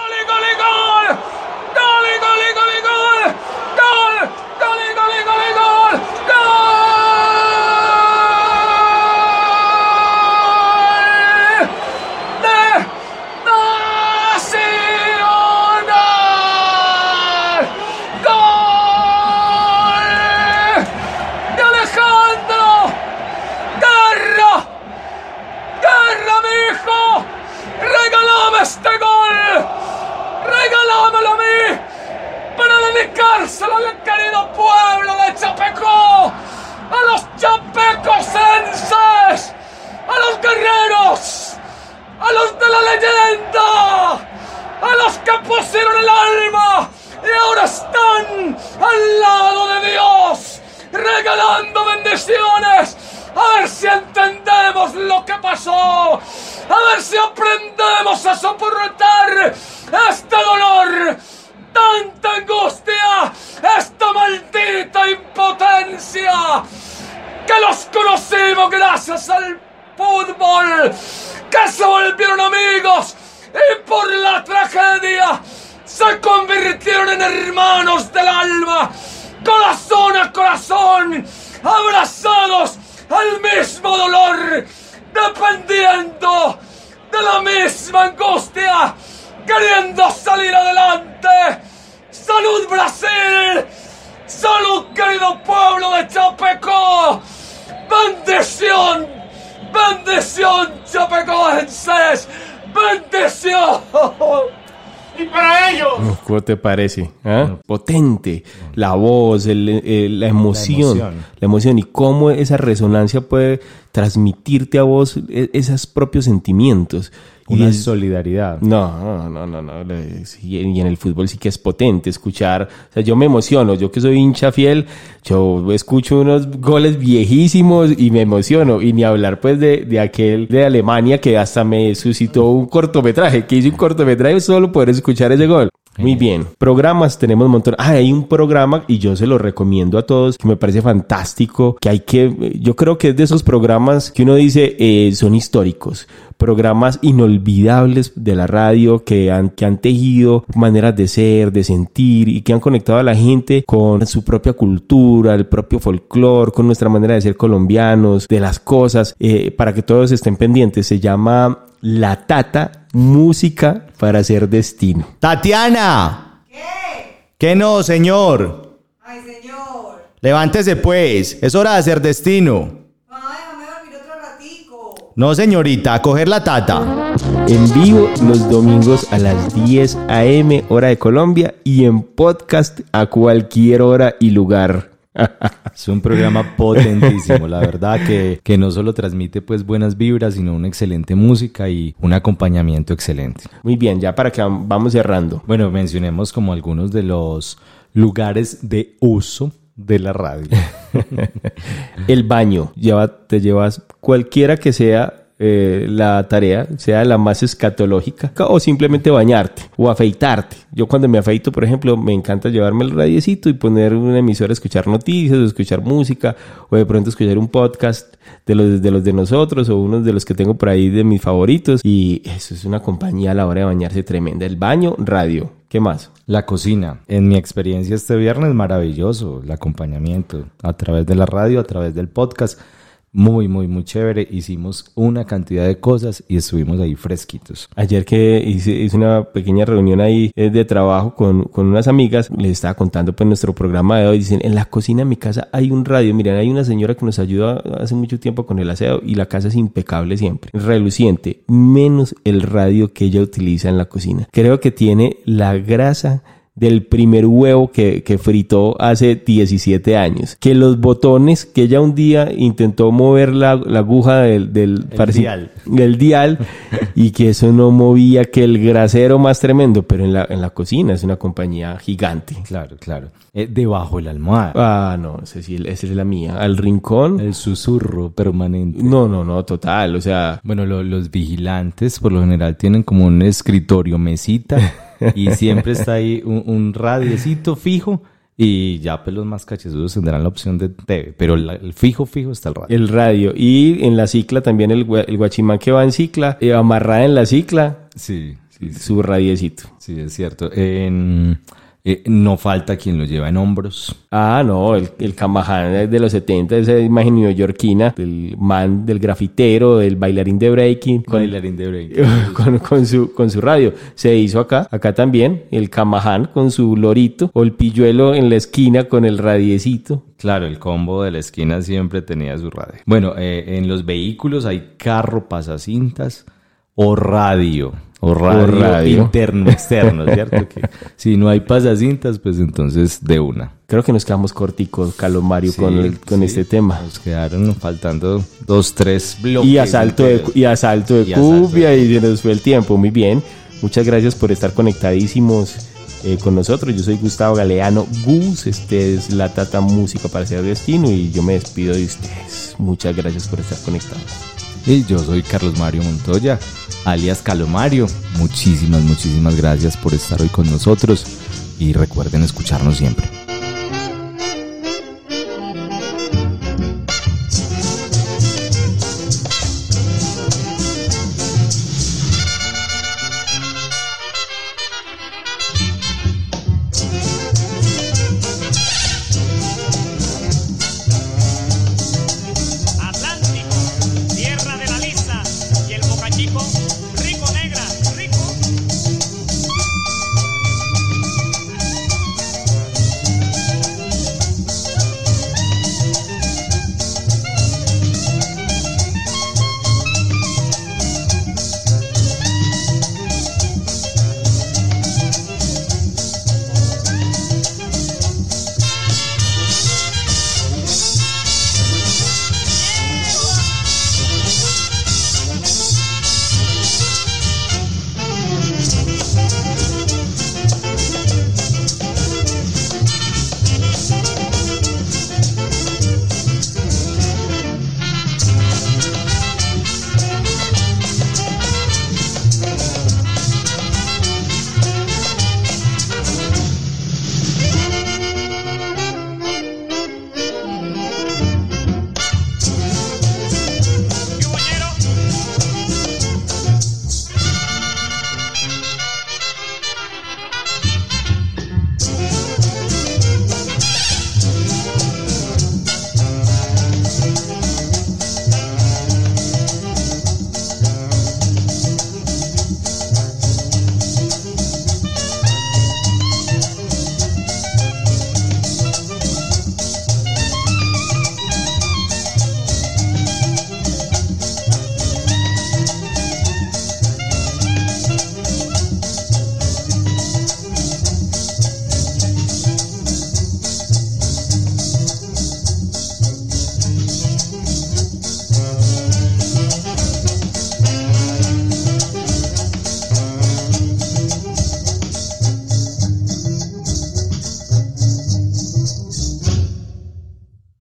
[48.80, 50.62] Al lado de Dios!
[50.92, 52.98] ¡Regalando bendiciones!
[53.36, 56.14] A ver si entendemos lo que pasó.
[56.70, 59.54] A ver si aprendemos a soportar
[60.10, 61.18] este dolor,
[61.74, 63.32] tanta angustia,
[63.78, 66.64] esta maldita impotencia.
[67.48, 69.60] Que los conocimos gracias al
[69.98, 70.92] fútbol,
[71.50, 73.16] que se volvieron amigos
[73.54, 75.42] y por la tragedia
[75.92, 78.92] se convirtieron en hermanos del alma,
[79.44, 81.26] corazón a corazón,
[81.64, 82.78] abrazados
[83.10, 84.66] al mismo dolor,
[85.14, 86.60] dependiendo
[87.12, 88.96] de la misma angustia,
[89.46, 91.28] queriendo salir adelante.
[92.10, 93.66] ¡Salud Brasil!
[94.26, 97.22] ¡Salud querido pueblo de Chapecó!
[97.90, 99.08] ¡Bendición!
[99.74, 102.30] ¡Bendición chapecoenses!
[102.74, 103.82] ¡Bendición!
[105.20, 105.88] Y para ellos
[106.26, 107.12] ¿Cómo te parece?
[107.24, 107.58] ¿Ah?
[107.66, 108.44] Potente.
[108.76, 111.26] La voz, el- el- la, emoción, la emoción.
[111.42, 111.80] emoción.
[111.80, 113.60] y cómo esa resonancia puede
[113.92, 117.12] transmitirte a vos e- esos propios sentimientos.
[117.52, 118.62] Una solidaridad.
[118.62, 119.96] No, no, no, no, no.
[120.42, 122.68] y en el fútbol sí que es potente escuchar.
[122.90, 123.76] O sea, yo me emociono.
[123.76, 124.86] Yo que soy hincha fiel,
[125.24, 128.82] yo escucho unos goles viejísimos y me emociono.
[128.82, 133.46] Y ni hablar pues de, de aquel de Alemania que hasta me suscitó un cortometraje,
[133.46, 135.70] que hice un cortometraje solo por escuchar ese gol.
[135.98, 136.48] Muy bien.
[136.58, 137.76] Programas tenemos un montón.
[137.78, 141.78] Ah, hay un programa y yo se lo recomiendo a todos que me parece fantástico,
[141.80, 145.36] que hay que, yo creo que es de esos programas que uno dice eh, son
[145.36, 151.64] históricos, programas inolvidables de la radio que han, que han tejido maneras de ser, de
[151.64, 156.52] sentir y que han conectado a la gente con su propia cultura, el propio folclore,
[156.52, 160.88] con nuestra manera de ser colombianos, de las cosas, eh, para que todos estén pendientes.
[160.88, 165.08] Se llama La Tata, música para hacer destino.
[165.20, 166.44] Tatiana.
[166.48, 166.58] ¿Qué?
[167.38, 168.80] ¿Qué no, señor?
[169.02, 170.04] Ay, señor.
[170.22, 172.82] Levántese pues, es hora de hacer destino.
[175.16, 177.14] No, señorita, a coger la tata.
[177.48, 180.64] En vivo los domingos a las 10 a.m.
[180.70, 184.91] hora de Colombia y en podcast a cualquier hora y lugar.
[185.74, 190.54] Es un programa potentísimo, la verdad que, que no solo transmite pues buenas vibras, sino
[190.54, 193.46] una excelente música y un acompañamiento excelente.
[193.64, 195.42] Muy bien, ya para que vamos cerrando.
[195.48, 197.58] Bueno, mencionemos como algunos de los
[197.94, 200.50] lugares de uso de la radio.
[202.08, 208.32] el baño, lleva, te llevas cualquiera que sea eh, la tarea, sea la más escatológica,
[208.48, 210.56] o simplemente bañarte o afeitarte.
[210.72, 214.54] Yo cuando me afeito, por ejemplo, me encanta llevarme el radiecito y poner una emisora,
[214.54, 216.36] escuchar noticias, o escuchar música,
[216.70, 218.14] o de pronto escuchar un podcast
[218.46, 221.04] de los de, los de nosotros, o uno de los que tengo por ahí de
[221.04, 221.82] mis favoritos.
[221.84, 224.46] Y eso es una compañía a la hora de bañarse tremenda.
[224.46, 225.54] El baño, radio.
[225.70, 226.12] ¿Qué más?
[226.28, 227.00] La cocina.
[227.08, 231.96] En mi experiencia este viernes, maravilloso el acompañamiento a través de la radio, a través
[231.96, 232.60] del podcast
[233.12, 234.28] muy, muy, muy chévere.
[234.30, 237.70] Hicimos una cantidad de cosas y estuvimos ahí fresquitos.
[237.76, 242.52] Ayer que hice, una pequeña reunión ahí eh, de trabajo con, con, unas amigas, les
[242.52, 244.18] estaba contando pues nuestro programa de hoy.
[244.20, 246.14] Dicen, en la cocina de mi casa hay un radio.
[246.14, 249.28] Miren, hay una señora que nos ayuda hace mucho tiempo con el aseo y la
[249.28, 250.52] casa es impecable siempre.
[250.54, 254.28] Reluciente, menos el radio que ella utiliza en la cocina.
[254.32, 256.24] Creo que tiene la grasa
[256.56, 260.36] del primer huevo que, que, fritó hace 17 años.
[260.36, 265.52] Que los botones, que ella un día intentó mover la, la aguja del, del, dial.
[265.66, 266.40] del dial
[266.96, 270.50] y que eso no movía que el grasero más tremendo, pero en la, en la
[270.50, 272.36] cocina es una compañía gigante.
[272.46, 273.08] Claro, claro.
[273.34, 274.52] Eh, debajo de la almohada.
[274.56, 276.36] Ah, no, esa, sí, esa es la mía.
[276.38, 277.22] Al rincón.
[277.22, 278.84] El susurro permanente.
[278.84, 279.96] No, no, no, total.
[279.96, 280.42] O sea.
[280.44, 284.58] Bueno, los vigilantes por lo general tienen como un escritorio, mesita.
[285.16, 288.04] y siempre está ahí un, un radiecito fijo
[288.38, 292.32] y ya pues los más cachezudos tendrán la opción de TV, pero el fijo fijo
[292.32, 292.76] está el radio.
[292.76, 293.34] El radio.
[293.36, 297.14] Y en la cicla también el, el guachimán que va en cicla, eh, amarrada en
[297.14, 297.90] la cicla.
[297.96, 299.64] Sí, sí, Su radiecito.
[299.78, 300.50] Sí, es cierto.
[300.54, 301.40] En...
[301.84, 303.96] Eh, no falta quien lo lleva en hombros.
[304.12, 309.78] Ah, no, el, el Kamahana de los 70, esa imagen neoyorquina, del man, del grafitero,
[309.78, 311.02] del bailarín de breaking.
[311.04, 312.06] Con, bailarín de breaking.
[312.34, 313.74] Con, con, su, con su radio.
[313.96, 318.36] Se hizo acá, acá también, el Kamahan con su lorito, o el pilluelo en la
[318.36, 320.04] esquina con el radiecito.
[320.18, 322.80] Claro, el combo de la esquina siempre tenía su radio.
[322.86, 326.26] Bueno, eh, en los vehículos hay carro pasacintas
[326.76, 327.74] o radio
[328.04, 330.50] o radio, interno, externo, ¿cierto?
[330.50, 333.54] que si no hay pasacintas, pues entonces de una.
[333.68, 336.82] Creo que nos quedamos corticos, Calomario, con, el, con este tema.
[336.84, 339.50] Nos quedaron faltando dos, tres bloques.
[339.50, 342.76] Y asalto de, y asalto de cubia y se nos fue el tiempo.
[342.76, 343.24] Muy bien.
[343.62, 345.70] Muchas gracias por estar conectadísimos
[346.04, 346.76] eh, con nosotros.
[346.76, 348.48] Yo soy Gustavo Galeano Gus.
[348.48, 352.56] Este es la Tata Música para Ser Destino y yo me despido de ustedes.
[352.58, 354.04] Muchas gracias por estar conectados.
[354.66, 356.40] Y yo soy Carlos Mario Montoya,
[356.86, 357.88] alias Calomario.
[358.18, 361.06] Muchísimas, muchísimas gracias por estar hoy con nosotros
[361.60, 363.31] y recuerden escucharnos siempre.